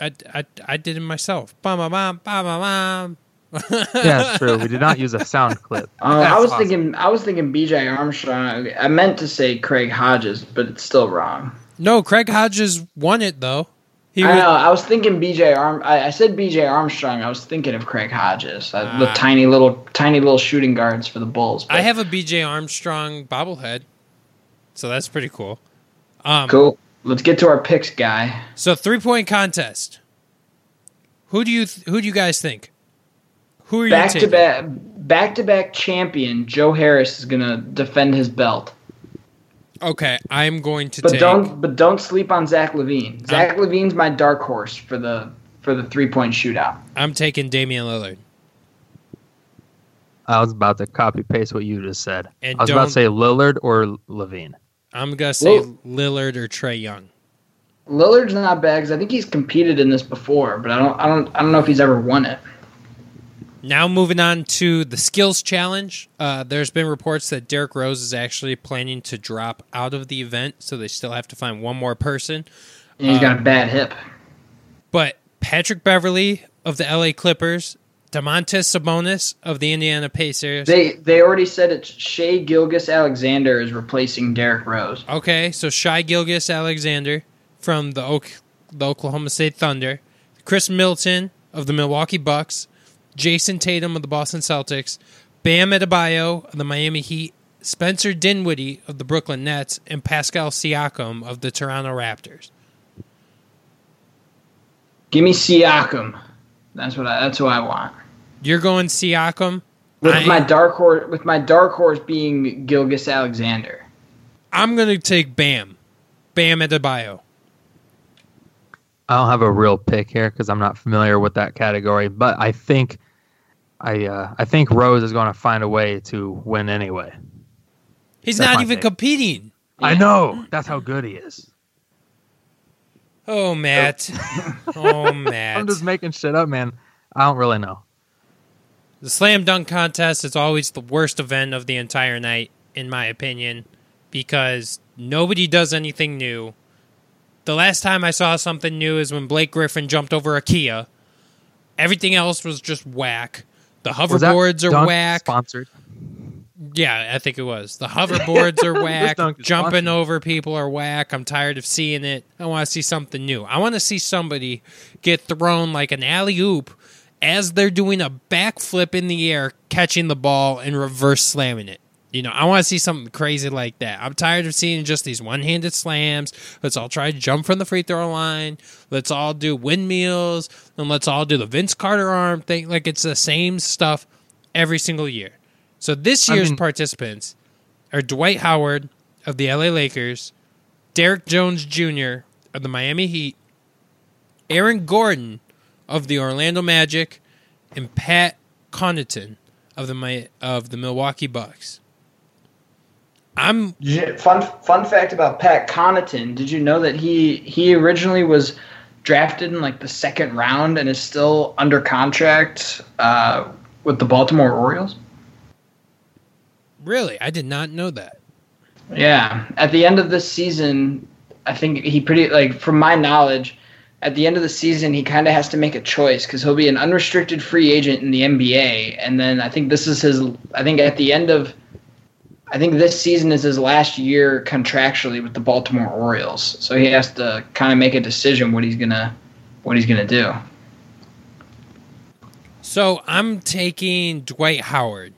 [0.00, 1.60] I, I, I did it myself.
[1.62, 3.16] Bam, bam, bam, bam, bam, bam.
[3.70, 4.58] Yeah, it's true.
[4.58, 5.88] We did not use a sound clip.
[6.02, 6.68] Uh, I was awesome.
[6.68, 6.94] thinking.
[6.96, 7.86] I was thinking B.J.
[7.88, 8.68] Armstrong.
[8.78, 11.52] I meant to say Craig Hodges, but it's still wrong.
[11.78, 13.68] No, Craig Hodges won it though.
[14.12, 14.50] He I was, know.
[14.50, 15.54] I was thinking B.J.
[15.54, 15.82] Arm.
[15.84, 16.66] I, I said B.J.
[16.66, 17.22] Armstrong.
[17.22, 19.14] I was thinking of Craig Hodges, uh, the Ah.
[19.14, 21.66] tiny little, tiny little shooting guards for the Bulls.
[21.68, 23.82] I have a BJ Armstrong bobblehead.
[24.74, 25.58] So that's pretty cool.
[26.24, 26.78] Um, Cool.
[27.02, 28.40] Let's get to our picks, guy.
[28.54, 29.98] So three point contest.
[31.28, 32.70] Who do you th- who do you guys think?
[33.66, 38.14] Who are you Back to back, back to back champion Joe Harris is gonna defend
[38.14, 38.72] his belt.
[39.82, 41.20] Okay, I'm going to But take.
[41.20, 43.26] don't but don't sleep on Zach LaVine.
[43.26, 45.30] Zach LaVine's my dark horse for the
[45.62, 46.76] for the three point shootout.
[46.96, 48.16] I'm taking Damian Lillard.
[50.26, 52.28] I was about to copy paste what you just said.
[52.40, 54.54] And I was about don't- to say Lillard or LaVine.
[54.92, 55.78] I'm gonna say Whoa.
[55.86, 57.08] Lillard or Trae Young.
[57.88, 61.06] Lillard's not bad because I think he's competed in this before, but I don't I
[61.06, 62.38] don't I don't know if he's ever won it.
[63.64, 66.08] Now moving on to the skills challenge.
[66.18, 70.20] Uh, there's been reports that Derrick Rose is actually planning to drop out of the
[70.20, 72.44] event, so they still have to find one more person.
[72.98, 73.94] And he's Uh, got a bad hip.
[74.90, 77.76] But Patrick Beverley of the LA Clippers,
[78.12, 80.68] Domantas Sabonis of the Indiana Pacers.
[80.68, 85.04] They they already said it's Shai Gilgeous-Alexander is replacing Derrick Rose.
[85.08, 87.24] Okay, so Shai Gilgeous-Alexander
[87.58, 88.30] from the, Oak,
[88.70, 90.00] the Oklahoma State Thunder,
[90.44, 92.68] Khris Middleton of the Milwaukee Bucks,
[93.16, 94.98] Jayson Tatum of the Boston Celtics,
[95.42, 101.22] Bam Adebayo of the Miami Heat, Spencer Dinwiddie of the Brooklyn Nets, and Pascal Siakam
[101.24, 102.50] of the Toronto Raptors.
[105.10, 106.18] Give me Siakam.
[106.74, 107.94] That's what I that's who I want.
[108.42, 109.62] You're going Siakam.
[110.00, 113.80] With I- my dark horse with my dark horse being Gilgeous-Alexander.
[114.52, 115.76] I'm going to take Bam.
[116.34, 117.20] Bam Adebayo.
[119.08, 122.36] I don't have a real pick here because I'm not familiar with that category, but
[122.38, 122.98] I think
[123.84, 127.14] I uh, I think Rose is going to find a way to win anyway.
[128.22, 128.82] He's That's not even take.
[128.82, 129.52] competing.
[129.78, 131.50] I know that's how good he is.
[133.28, 134.10] Oh, Matt.
[134.76, 135.58] oh, Matt.
[135.58, 136.72] I'm just making shit up, man.
[137.14, 137.82] I don't really know.
[139.02, 143.04] The slam dunk contest is always the worst event of the entire night, in my
[143.04, 143.66] opinion,
[144.10, 146.54] because nobody does anything new.
[147.44, 150.86] The last time I saw something new is when Blake Griffin jumped over a Kia.
[151.76, 153.44] Everything else was just whack.
[153.84, 155.20] The hoverboards are whack.
[155.20, 155.68] Sponsored.
[156.72, 157.76] Yeah, I think it was.
[157.76, 159.16] The hoverboards are whack.
[159.38, 161.12] Jumping over people are whack.
[161.12, 162.24] I'm tired of seeing it.
[162.40, 163.44] I want to see something new.
[163.44, 164.62] I want to see somebody
[165.02, 166.70] get thrown like an alley oop
[167.22, 171.80] as they're doing a backflip in the air, catching the ball and reverse slamming it.
[172.14, 174.00] You know, I want to see something crazy like that.
[174.00, 176.32] I'm tired of seeing just these one handed slams.
[176.62, 178.56] Let's all try to jump from the free throw line.
[178.88, 180.48] Let's all do windmills.
[180.76, 182.68] And let's all do the Vince Carter arm thing.
[182.68, 184.06] Like it's the same stuff
[184.54, 185.30] every single year.
[185.80, 187.34] So this I year's mean- participants
[187.92, 188.88] are Dwight Howard
[189.26, 190.32] of the LA Lakers,
[190.94, 192.18] Derrick Jones Jr.
[192.54, 193.34] of the Miami Heat,
[194.48, 195.40] Aaron Gordon
[195.88, 197.20] of the Orlando Magic,
[197.74, 198.36] and Pat
[198.70, 199.34] Connaughton
[199.76, 201.80] of the of the Milwaukee Bucks.
[203.36, 203.74] I'm
[204.16, 206.34] Fun fun fact about Pat Connaughton.
[206.34, 208.58] Did you know that he he originally was
[209.02, 213.48] drafted in like the second round and is still under contract uh,
[213.82, 214.96] with the Baltimore Orioles?
[216.84, 218.18] really I did not know that.
[218.94, 221.06] Yeah, at the end of this season,
[221.46, 223.58] I think he pretty like from my knowledge,
[224.02, 226.42] at the end of the season he kind of has to make a choice because
[226.42, 230.02] he'll be an unrestricted free agent in the NBA, and then I think this is
[230.02, 230.22] his.
[230.54, 231.54] I think at the end of,
[232.54, 236.86] I think this season is his last year contractually with the Baltimore Orioles, so he
[236.86, 239.12] has to kind of make a decision what he's gonna,
[239.64, 240.32] what he's gonna do.
[242.62, 245.14] So I'm taking Dwight Howard.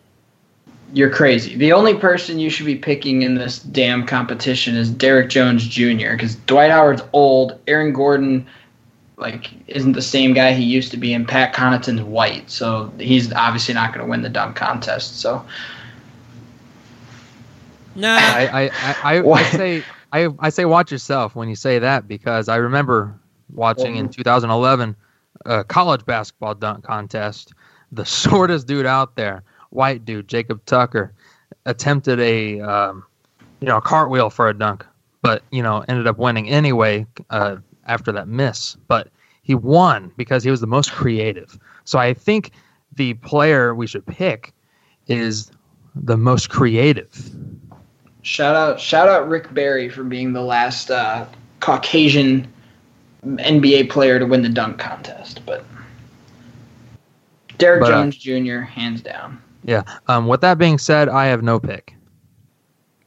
[0.95, 1.57] You're crazy.
[1.57, 6.13] The only person you should be picking in this damn competition is Derrick Jones Jr.
[6.13, 7.61] because Dwight Howard's old.
[7.67, 8.47] Aaron Gordon,
[9.19, 13.31] like, isn't the same guy he used to be, and Pat Connaughton's white, so he's
[13.35, 15.21] obviously not going to win the dunk contest.
[15.21, 15.45] So
[17.97, 21.79] Nah, I I, I, I, I say I, I say watch yourself when you say
[21.79, 23.19] that because I remember
[23.53, 24.97] watching in 2011
[25.45, 27.53] a college basketball dunk contest.
[27.93, 31.13] The shortest dude out there, white dude, Jacob Tucker,
[31.65, 33.05] attempted a um,
[33.61, 34.85] you know a cartwheel for a dunk,
[35.23, 38.77] but you know ended up winning anyway uh, after that miss.
[38.89, 39.09] But
[39.43, 41.59] he won because he was the most creative.
[41.85, 42.51] So I think
[42.95, 44.53] the player we should pick
[45.07, 45.51] is
[45.95, 47.31] the most creative.
[48.27, 51.27] Shout out, shout out Rick Barry for being the last uh,
[51.61, 52.53] Caucasian
[53.25, 55.65] NBA player to win the dunk contest, but.
[57.57, 58.63] Derrick But, uh, Jones Jr.
[58.63, 59.41] hands down.
[59.63, 59.85] Yeah.
[60.09, 61.95] Um, with that being said, I have no pick.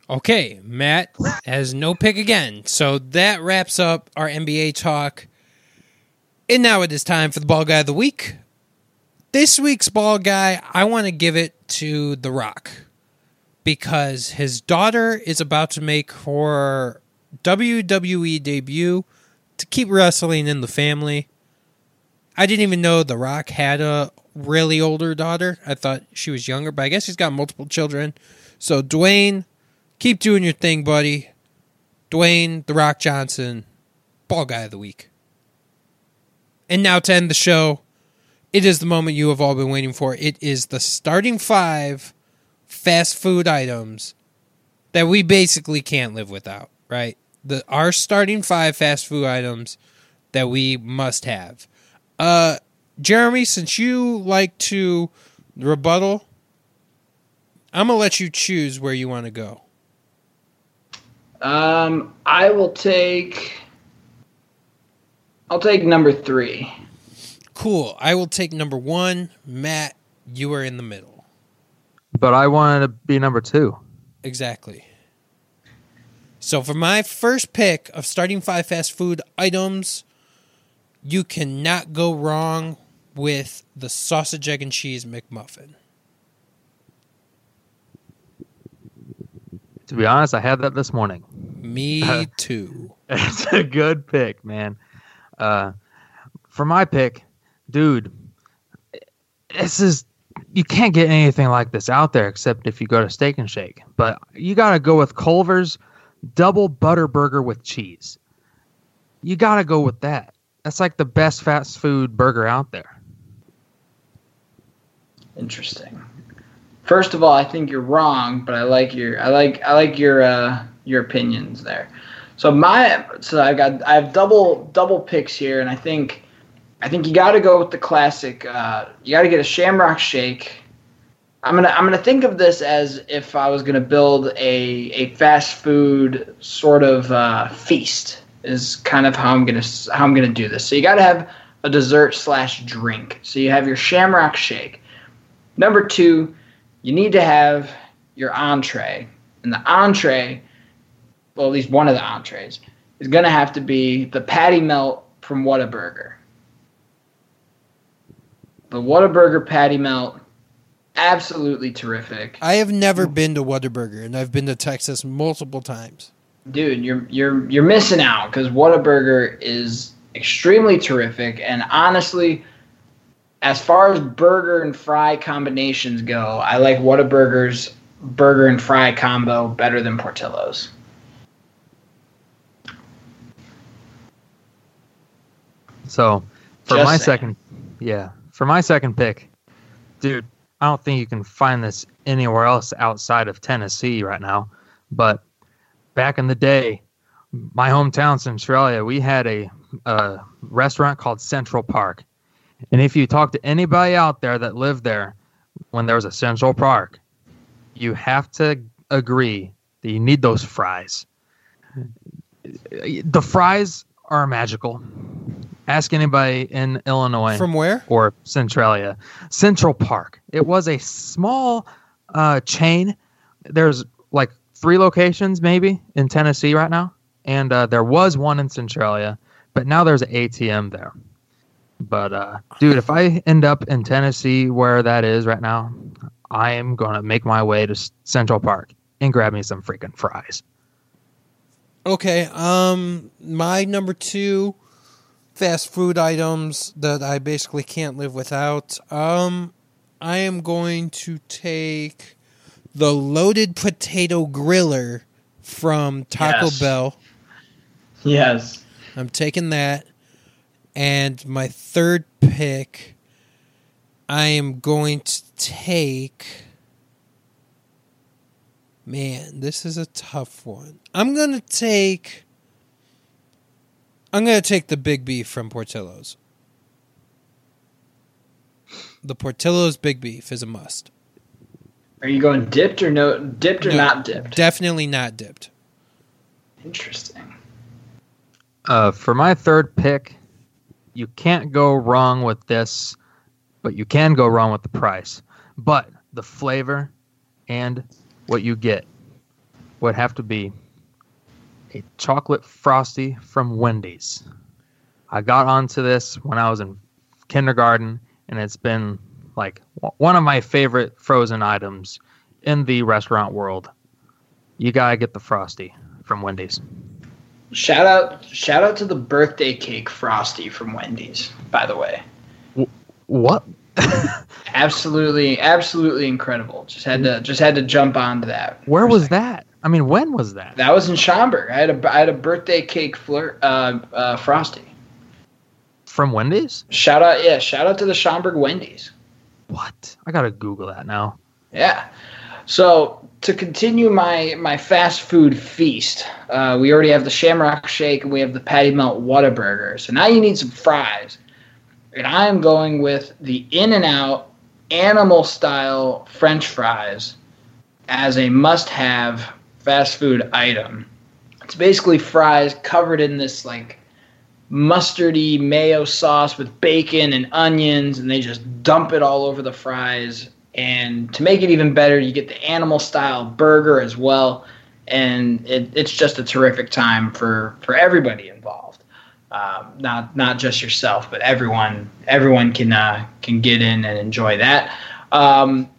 [0.10, 1.14] Okay, Matt
[1.44, 2.66] has no pick again.
[2.66, 5.28] So that wraps up our NBA talk.
[6.48, 8.38] And now it is time for the ball guy of the week.
[9.34, 12.72] This week's ball guy, I want to give it to The Rock.
[13.64, 17.02] Because his daughter is about to make her
[17.44, 19.06] WWE debut
[19.58, 21.28] to keep wrestling in the family.
[22.38, 25.60] I didn't even know The Rock had a really older daughter.
[25.66, 28.14] I thought she was younger, but I guess he's got multiple children.
[28.58, 29.46] So, Dwayne,
[30.00, 31.32] keep doing your thing, buddy.
[32.10, 33.66] Dwayne, The Rock Johnson,
[34.28, 35.10] ball guy of the week.
[36.70, 37.82] And now to end the show,
[38.54, 40.16] it is the moment you have all been waiting for.
[40.16, 42.14] It is the starting five
[42.80, 44.16] fast food items
[44.94, 47.18] that we basically can't live without, right?
[47.44, 49.78] The our starting five fast food items
[50.32, 51.68] that we must have.
[52.18, 52.58] Uh
[53.02, 55.10] Jeremy, since you like to
[55.56, 56.26] rebuttal,
[57.72, 59.62] I'm gonna let you choose where you want to go.
[61.42, 63.54] Um, I will take.
[65.50, 66.72] I'll take number three.
[67.54, 67.98] Cool.
[68.00, 69.30] I will take number one.
[69.46, 69.96] Matt,
[70.34, 71.19] you are in the middle.
[72.18, 73.78] But I wanted to be number two.
[74.24, 74.86] Exactly.
[76.40, 80.04] So for my first pick of starting five fast food items,
[81.04, 82.78] you cannot go wrong
[83.16, 85.76] with the sausage, egg, and cheese McMuffin.
[89.88, 91.24] To be honest, I had that this morning.
[91.58, 92.94] Me too.
[93.10, 94.78] It's a good pick, man.
[95.38, 95.74] Uh,
[96.48, 97.24] for my pick,
[97.70, 98.12] dude,
[99.54, 100.06] this is
[100.54, 103.50] you can't get anything like this out there except if you go to Steak and
[103.50, 103.82] Shake.
[103.96, 105.78] But you got to go with Culver's
[106.36, 108.18] double butter burger with cheese.
[109.22, 110.34] You got to go with that.
[110.64, 113.02] That's like the best fast food burger out there.
[115.38, 116.02] Interesting.
[116.84, 120.00] First of all, I think you're wrong, but I like your I like I like
[120.00, 121.90] your uh, your opinions there.
[122.36, 126.24] So my so I got I have double double picks here, and I think
[126.82, 128.46] I think you got to go with the classic.
[128.46, 130.64] Uh, you got to get a Shamrock Shake.
[131.42, 135.16] I'm gonna I'm gonna think of this as if I was gonna build a a
[135.16, 138.24] fast food sort of uh, feast.
[138.44, 139.64] Is kind of how I'm gonna
[139.94, 140.66] how I'm gonna do this.
[140.66, 141.30] So you got to have
[141.64, 143.20] a dessert slash drink.
[143.22, 144.82] So you have your Shamrock Shake.
[145.58, 146.36] Number two,
[146.82, 147.70] you need to have
[148.16, 149.08] your entree,
[149.44, 150.42] and the entree,
[151.36, 152.60] well, at least one of the entrees,
[153.00, 156.14] is gonna have to be the patty melt from Whataburger.
[158.70, 160.20] The Whataburger patty melt,
[160.96, 162.38] absolutely terrific.
[162.42, 163.14] I have never mm.
[163.14, 166.12] been to Whataburger, and I've been to Texas multiple times.
[166.52, 172.44] Dude, you're you're you're missing out because Whataburger is extremely terrific, and honestly,
[173.42, 179.48] as far as burger and fry combinations go, I like Whataburger's burger and fry combo
[179.48, 180.70] better than Portillo's.
[185.88, 186.24] So
[186.66, 187.06] for Just my saying.
[187.06, 187.36] second,
[187.80, 188.10] yeah,
[188.40, 189.30] for my second pick,
[190.00, 190.24] dude,
[190.62, 194.50] I don't think you can find this anywhere else outside of Tennessee right now.
[194.94, 195.26] But
[195.94, 196.82] back in the day,
[197.34, 199.52] my hometown, Centralia, we had a,
[199.86, 202.06] a restaurant called Central Park.
[202.72, 205.16] And if you talk to anybody out there that lived there
[205.72, 206.98] when there was a Central Park,
[207.74, 208.58] you have to
[208.90, 211.06] agree that you need those fries.
[212.72, 214.82] The fries are magical.
[215.70, 217.84] Ask anybody in Illinois From where?
[217.88, 218.98] or Centralia.
[219.30, 220.20] Central Park.
[220.34, 221.68] It was a small
[222.16, 222.98] uh, chain.
[223.44, 226.92] There's like three locations maybe in Tennessee right now,
[227.24, 229.20] and uh, there was one in Centralia,
[229.54, 230.92] but now there's an ATM there.
[231.80, 235.72] But uh, dude, if I end up in Tennessee where that is right now,
[236.32, 240.42] I am gonna make my way to Central Park and grab me some freaking fries.
[241.86, 244.56] Okay, um, my number two
[245.40, 248.78] fast food items that I basically can't live without.
[248.92, 249.54] Um,
[250.02, 252.18] I am going to take
[252.76, 255.04] the loaded potato griller
[255.42, 256.60] from Taco Yes.
[256.60, 256.98] Bell.
[258.04, 258.66] Yes.
[258.98, 259.88] I'm taking that.
[260.76, 262.96] And my third pick,
[264.10, 266.26] I am going to take.
[268.86, 270.80] Man, this is a tough one.
[270.94, 272.26] I'm going to take.
[274.12, 276.18] I'm going to take the big beef from Portillo's.
[279.04, 280.92] The Portillo's big beef is a must.
[282.02, 284.36] Are you going dipped or no dipped or No, not dipped?
[284.36, 285.52] Definitely not dipped.
[286.64, 287.36] Interesting.
[288.66, 290.16] Uh, for my third pick,
[290.94, 292.96] you can't go wrong with this,
[293.62, 295.22] but you can go wrong with the price.
[295.58, 296.92] But the flavor
[297.48, 297.84] and
[298.28, 298.86] what you get
[299.80, 300.52] would have to be
[301.76, 304.24] a chocolate frosty from Wendy's.
[305.12, 306.80] I got onto this when I was in
[307.28, 309.00] kindergarten, and it's been
[309.36, 312.00] like w- one of my favorite frozen items
[312.44, 313.70] in the restaurant world,
[314.58, 316.60] you gotta get the frosty from Wendy's.
[317.52, 321.32] Shout out, shout out to the birthday cake frosty from Wendy's.
[321.50, 322.04] By the way,
[323.08, 323.44] What?
[324.54, 326.66] absolutely, absolutely incredible.
[326.66, 328.62] Just had to, just had to jump onto that.
[328.68, 329.18] Where was second.
[329.18, 329.46] that?
[329.64, 330.56] I mean, when was that?
[330.56, 331.52] That was in Schaumburg.
[331.52, 334.64] I had a, I had a birthday cake flirt, uh, uh, frosty.
[335.86, 336.64] From Wendy's?
[336.70, 338.92] Shout out, yeah, shout out to the Schaumburg Wendy's.
[339.48, 339.96] What?
[340.06, 341.18] I gotta Google that now.
[341.52, 341.88] Yeah.
[342.46, 348.04] So to continue my my fast food feast, uh, we already have the Shamrock Shake
[348.04, 349.80] and we have the Patty Melt Whataburger.
[349.80, 351.18] So now you need some fries,
[351.94, 354.32] and I am going with the In and Out
[354.72, 357.18] animal style French fries
[357.88, 359.34] as a must have
[359.70, 360.84] fast food item.
[361.44, 363.78] It's basically fries covered in this like
[364.52, 369.54] mustardy mayo sauce with bacon and onions, and they just dump it all over the
[369.54, 370.32] fries.
[370.56, 374.48] And to make it even better, you get the animal style burger as well,
[374.88, 378.84] and it, it's just a terrific time for for everybody involved.
[379.30, 384.36] Um, not not just yourself, but everyone everyone can uh, can get in and enjoy
[384.38, 384.76] that.
[385.12, 385.70] Um,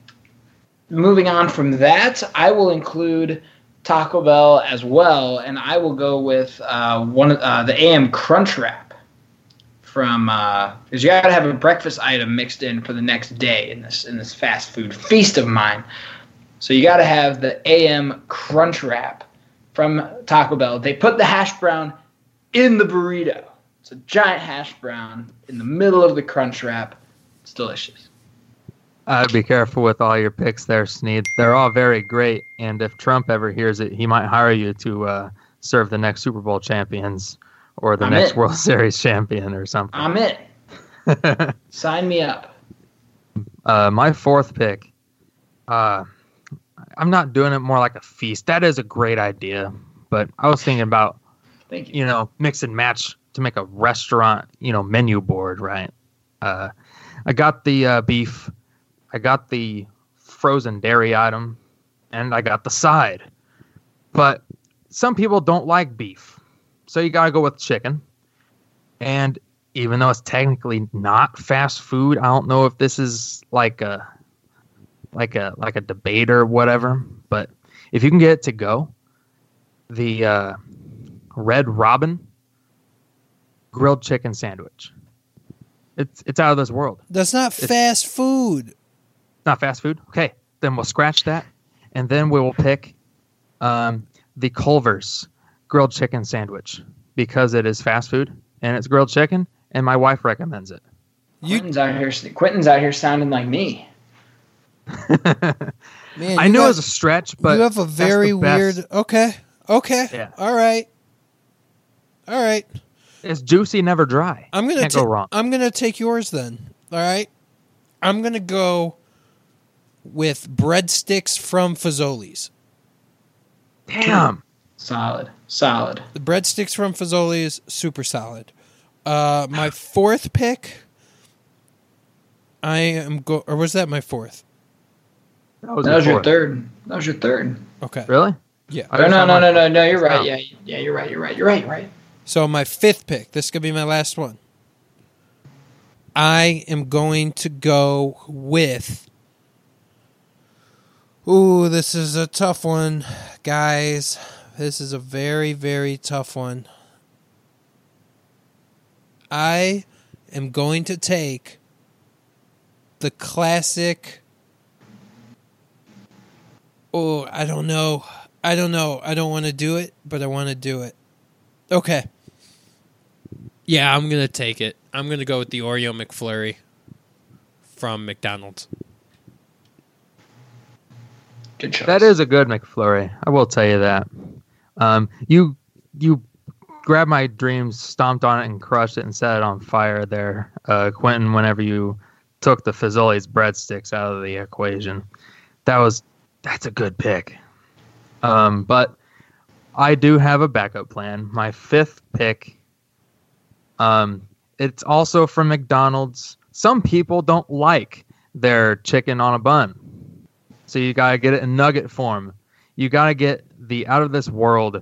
[0.90, 3.42] moving on from that, I will include
[3.84, 8.10] Taco Bell as well, and I will go with uh, one of uh, the AM
[8.10, 8.94] Crunch Wrap
[9.90, 10.26] from
[10.84, 13.82] because you got to have a breakfast item mixed in for the next day in
[13.82, 15.82] this in this fast food feast of mine.
[16.60, 19.24] So you got to have the AM Crunch Wrap
[19.72, 20.78] from Taco Bell.
[20.78, 21.94] They put the hash brown
[22.52, 23.44] in the burrito.
[23.80, 26.94] It's a giant hash brown in the middle of the Crunch Wrap.
[27.42, 28.09] It's delicious.
[29.10, 31.26] I'd be careful with all your picks there, Sneed.
[31.36, 35.04] They're all very great, and if Trump ever hears it, he might hire you to
[35.06, 35.30] uh,
[35.60, 37.36] serve the next Super Bowl champions
[37.78, 38.36] or the I'm next in.
[38.38, 39.98] World Series champion or something.
[39.98, 40.36] I'm in.
[41.70, 42.54] Sign me up.
[43.64, 44.92] uh, my fourth pick,
[45.68, 46.04] uh,
[46.96, 48.46] I'm not doing it more like a feast.
[48.46, 49.72] That is a great idea,
[50.10, 51.18] but I was thinking about
[51.68, 52.00] Thank you.
[52.00, 55.90] you know mix and match to make a restaurant you know menu board, right?
[56.42, 56.68] Uh,
[57.26, 58.50] I got the uh, beef,
[59.12, 59.86] I got the
[60.16, 61.56] frozen dairy item,
[62.12, 63.22] and I got the side.
[64.12, 64.42] But
[64.88, 66.38] some people don't like beef,
[66.86, 68.00] so you gotta go with chicken.
[69.00, 69.38] And
[69.74, 74.06] even though it's technically not fast food, I don't know if this is like a
[75.12, 77.04] like a like a debate or whatever.
[77.28, 77.50] But
[77.92, 78.92] if you can get it to go,
[79.88, 80.52] the uh,
[81.36, 82.18] Red Robin
[83.72, 84.92] grilled chicken sandwich.
[85.96, 87.00] It's it's out of this world.
[87.10, 88.74] That's not It's- fast food.
[89.46, 90.00] Not fast food.
[90.08, 91.44] Okay, then we'll scratch that,
[91.92, 92.94] and then we will pick
[93.60, 95.28] um, the Culver's
[95.68, 96.82] grilled chicken sandwich
[97.14, 98.32] because it is fast food
[98.62, 100.82] and it's grilled chicken, and my wife recommends it.
[101.42, 102.12] Quentin's out here.
[102.34, 103.88] Quentin's out here sounding like me.
[105.08, 105.18] man,
[106.38, 108.84] I know knew got- it was a stretch, but you have a very weird.
[108.90, 109.34] Okay,
[109.68, 110.30] okay, Yeah.
[110.36, 110.88] all right,
[112.28, 112.66] all right.
[113.22, 114.48] It's juicy, never dry.
[114.52, 115.28] I'm gonna Can't ta- go wrong.
[115.32, 116.58] I'm gonna take yours then.
[116.92, 117.28] All right,
[118.02, 118.96] I'm gonna go
[120.04, 122.50] with breadsticks from Fazoli's.
[123.86, 124.42] Damn.
[124.76, 125.30] Solid.
[125.46, 126.02] Solid.
[126.14, 128.52] The breadsticks from Fazoli's super solid.
[129.04, 130.78] Uh, my fourth pick.
[132.62, 134.44] I am go or was that my fourth?
[135.62, 136.68] That was, That was your third.
[136.86, 137.58] That was your third.
[137.82, 138.04] Okay.
[138.08, 138.34] Really?
[138.68, 138.86] Yeah.
[138.90, 139.84] I No, no, no, no, no, no.
[139.84, 140.24] You're right.
[140.24, 141.10] Yeah, yeah, you're right.
[141.10, 141.36] You're right.
[141.36, 141.60] You're right.
[141.60, 141.90] You're right.
[142.24, 143.32] So my fifth pick.
[143.32, 144.38] This could be my last one.
[146.14, 149.09] I am going to go with.
[151.30, 153.04] Ooh, this is a tough one,
[153.44, 154.18] guys.
[154.58, 156.66] This is a very, very tough one.
[159.30, 159.84] I
[160.32, 161.58] am going to take
[162.98, 164.22] the classic.
[166.92, 168.04] Oh, I don't know.
[168.42, 169.00] I don't know.
[169.04, 170.96] I don't want to do it, but I want to do it.
[171.70, 172.06] Okay.
[173.66, 174.76] Yeah, I'm gonna take it.
[174.92, 176.56] I'm gonna go with the Oreo McFlurry
[177.76, 178.66] from McDonald's.
[181.60, 181.86] Good choice.
[181.86, 183.12] That is a good McFlurry.
[183.24, 184.08] I will tell you that.
[184.78, 185.56] Um, you
[185.98, 186.22] you
[186.82, 190.50] grabbed my dreams, stomped on it, and crushed it, and set it on fire there,
[190.66, 191.34] uh, Quentin.
[191.34, 191.98] Whenever you
[192.40, 195.04] took the Fazoli's breadsticks out of the equation,
[195.66, 196.02] that was
[196.42, 197.36] that's a good pick.
[198.22, 198.96] Um, but
[199.74, 201.28] I do have a backup plan.
[201.30, 202.56] My fifth pick.
[203.78, 204.26] Um,
[204.58, 206.36] it's also from McDonald's.
[206.52, 208.04] Some people don't like
[208.34, 209.78] their chicken on a bun.
[210.70, 212.32] So you gotta get it in nugget form.
[212.76, 214.80] You gotta get the out of this world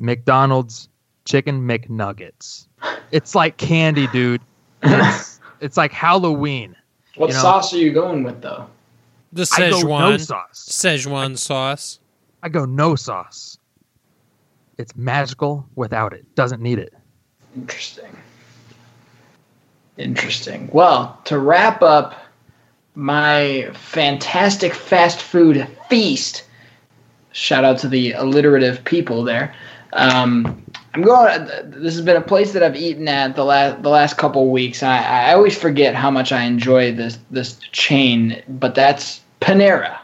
[0.00, 0.88] McDonald's
[1.26, 2.66] chicken McNuggets.
[3.12, 4.40] It's like candy, dude.
[4.82, 6.74] It's, it's like Halloween.
[7.14, 8.66] what you know- sauce are you going with though?
[9.32, 10.68] The I go no Szechuan sauce.
[10.68, 12.00] Szechuan sauce.
[12.42, 13.58] I go no sauce.
[14.76, 16.34] It's magical without it.
[16.34, 16.92] Doesn't need it.
[17.54, 18.16] Interesting.
[19.96, 20.68] Interesting.
[20.72, 22.16] Well, to wrap up
[22.94, 26.44] my fantastic fast food feast,
[27.32, 29.54] shout out to the alliterative people there.
[29.94, 30.62] Um,
[30.94, 31.46] I'm going.
[31.64, 34.82] This has been a place that I've eaten at the last the last couple weeks.
[34.82, 39.98] I, I always forget how much I enjoy this this chain, but that's Panera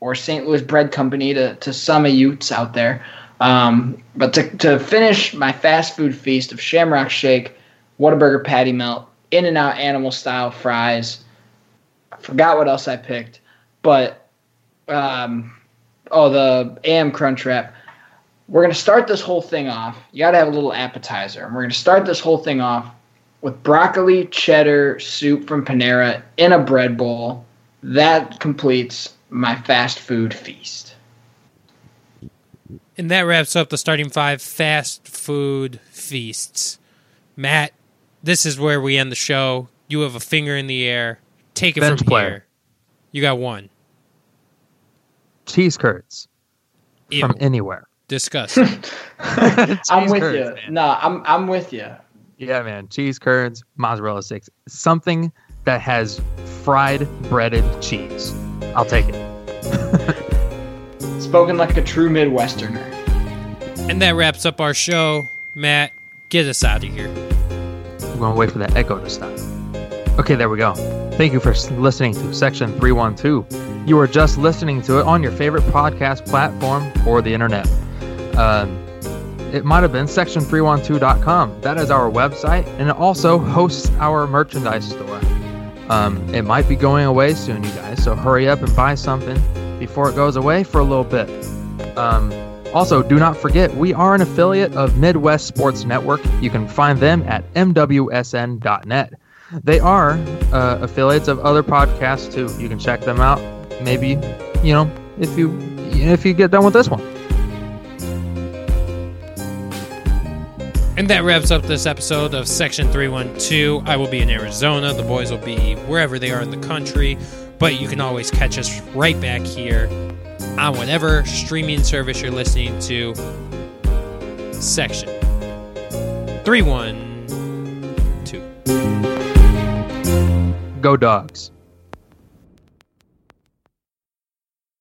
[0.00, 0.46] or St.
[0.46, 3.04] Louis Bread Company to to some of Utes out there.
[3.40, 7.54] Um, but to, to finish my fast food feast of Shamrock Shake,
[8.00, 11.22] Whataburger Patty Melt, In and Out Animal Style Fries.
[12.18, 13.40] I forgot what else I picked,
[13.82, 14.28] but
[14.88, 15.54] um,
[16.10, 17.72] oh, the AM Crunchwrap.
[18.48, 19.96] We're gonna start this whole thing off.
[20.12, 22.86] You gotta have a little appetizer, and we're gonna start this whole thing off
[23.42, 27.44] with broccoli cheddar soup from Panera in a bread bowl.
[27.82, 30.94] That completes my fast food feast.
[32.96, 36.78] And that wraps up the starting five fast food feasts.
[37.36, 37.72] Matt,
[38.22, 39.68] this is where we end the show.
[39.86, 41.20] You have a finger in the air.
[41.58, 42.28] Take it Bench from player.
[42.30, 42.46] here.
[43.12, 43.68] You got one.
[45.46, 46.28] Cheese curds
[47.10, 47.20] Ew.
[47.20, 47.86] from anywhere.
[48.08, 48.66] Disgusting.
[49.18, 50.44] I'm with curds, you.
[50.54, 50.74] man.
[50.74, 51.86] No, I'm I'm with you.
[52.38, 52.88] Yeah, man.
[52.88, 55.32] Cheese curds, mozzarella sticks, something
[55.64, 56.20] that has
[56.62, 58.32] fried breaded cheese.
[58.76, 59.14] I'll take it.
[61.20, 62.80] Spoken like a true Midwesterner.
[63.90, 65.28] and that wraps up our show.
[65.54, 65.92] Matt,
[66.28, 67.08] get us out of here.
[67.08, 69.32] I'm going to wait for that echo to stop.
[70.18, 70.74] Okay, there we go.
[71.18, 73.88] Thank you for listening to Section 312.
[73.88, 77.68] You are just listening to it on your favorite podcast platform or the internet.
[78.36, 78.78] Um,
[79.52, 81.60] it might have been section312.com.
[81.60, 85.20] That is our website, and it also hosts our merchandise store.
[85.88, 89.42] Um, it might be going away soon, you guys, so hurry up and buy something
[89.80, 91.28] before it goes away for a little bit.
[91.98, 92.32] Um,
[92.72, 96.20] also, do not forget, we are an affiliate of Midwest Sports Network.
[96.40, 99.14] You can find them at MWSN.net.
[99.52, 100.12] They are
[100.52, 102.48] uh, affiliates of other podcasts too.
[102.60, 103.40] You can check them out.
[103.82, 104.10] Maybe,
[104.62, 105.58] you know, if you
[105.90, 107.00] if you get done with this one.
[110.98, 113.88] And that wraps up this episode of Section 312.
[113.88, 114.92] I will be in Arizona.
[114.92, 117.16] The boys will be wherever they are in the country.
[117.58, 119.88] But you can always catch us right back here
[120.58, 123.14] on whatever streaming service you're listening to.
[124.52, 125.08] Section
[126.44, 129.17] 312.
[130.80, 131.50] Go dogs.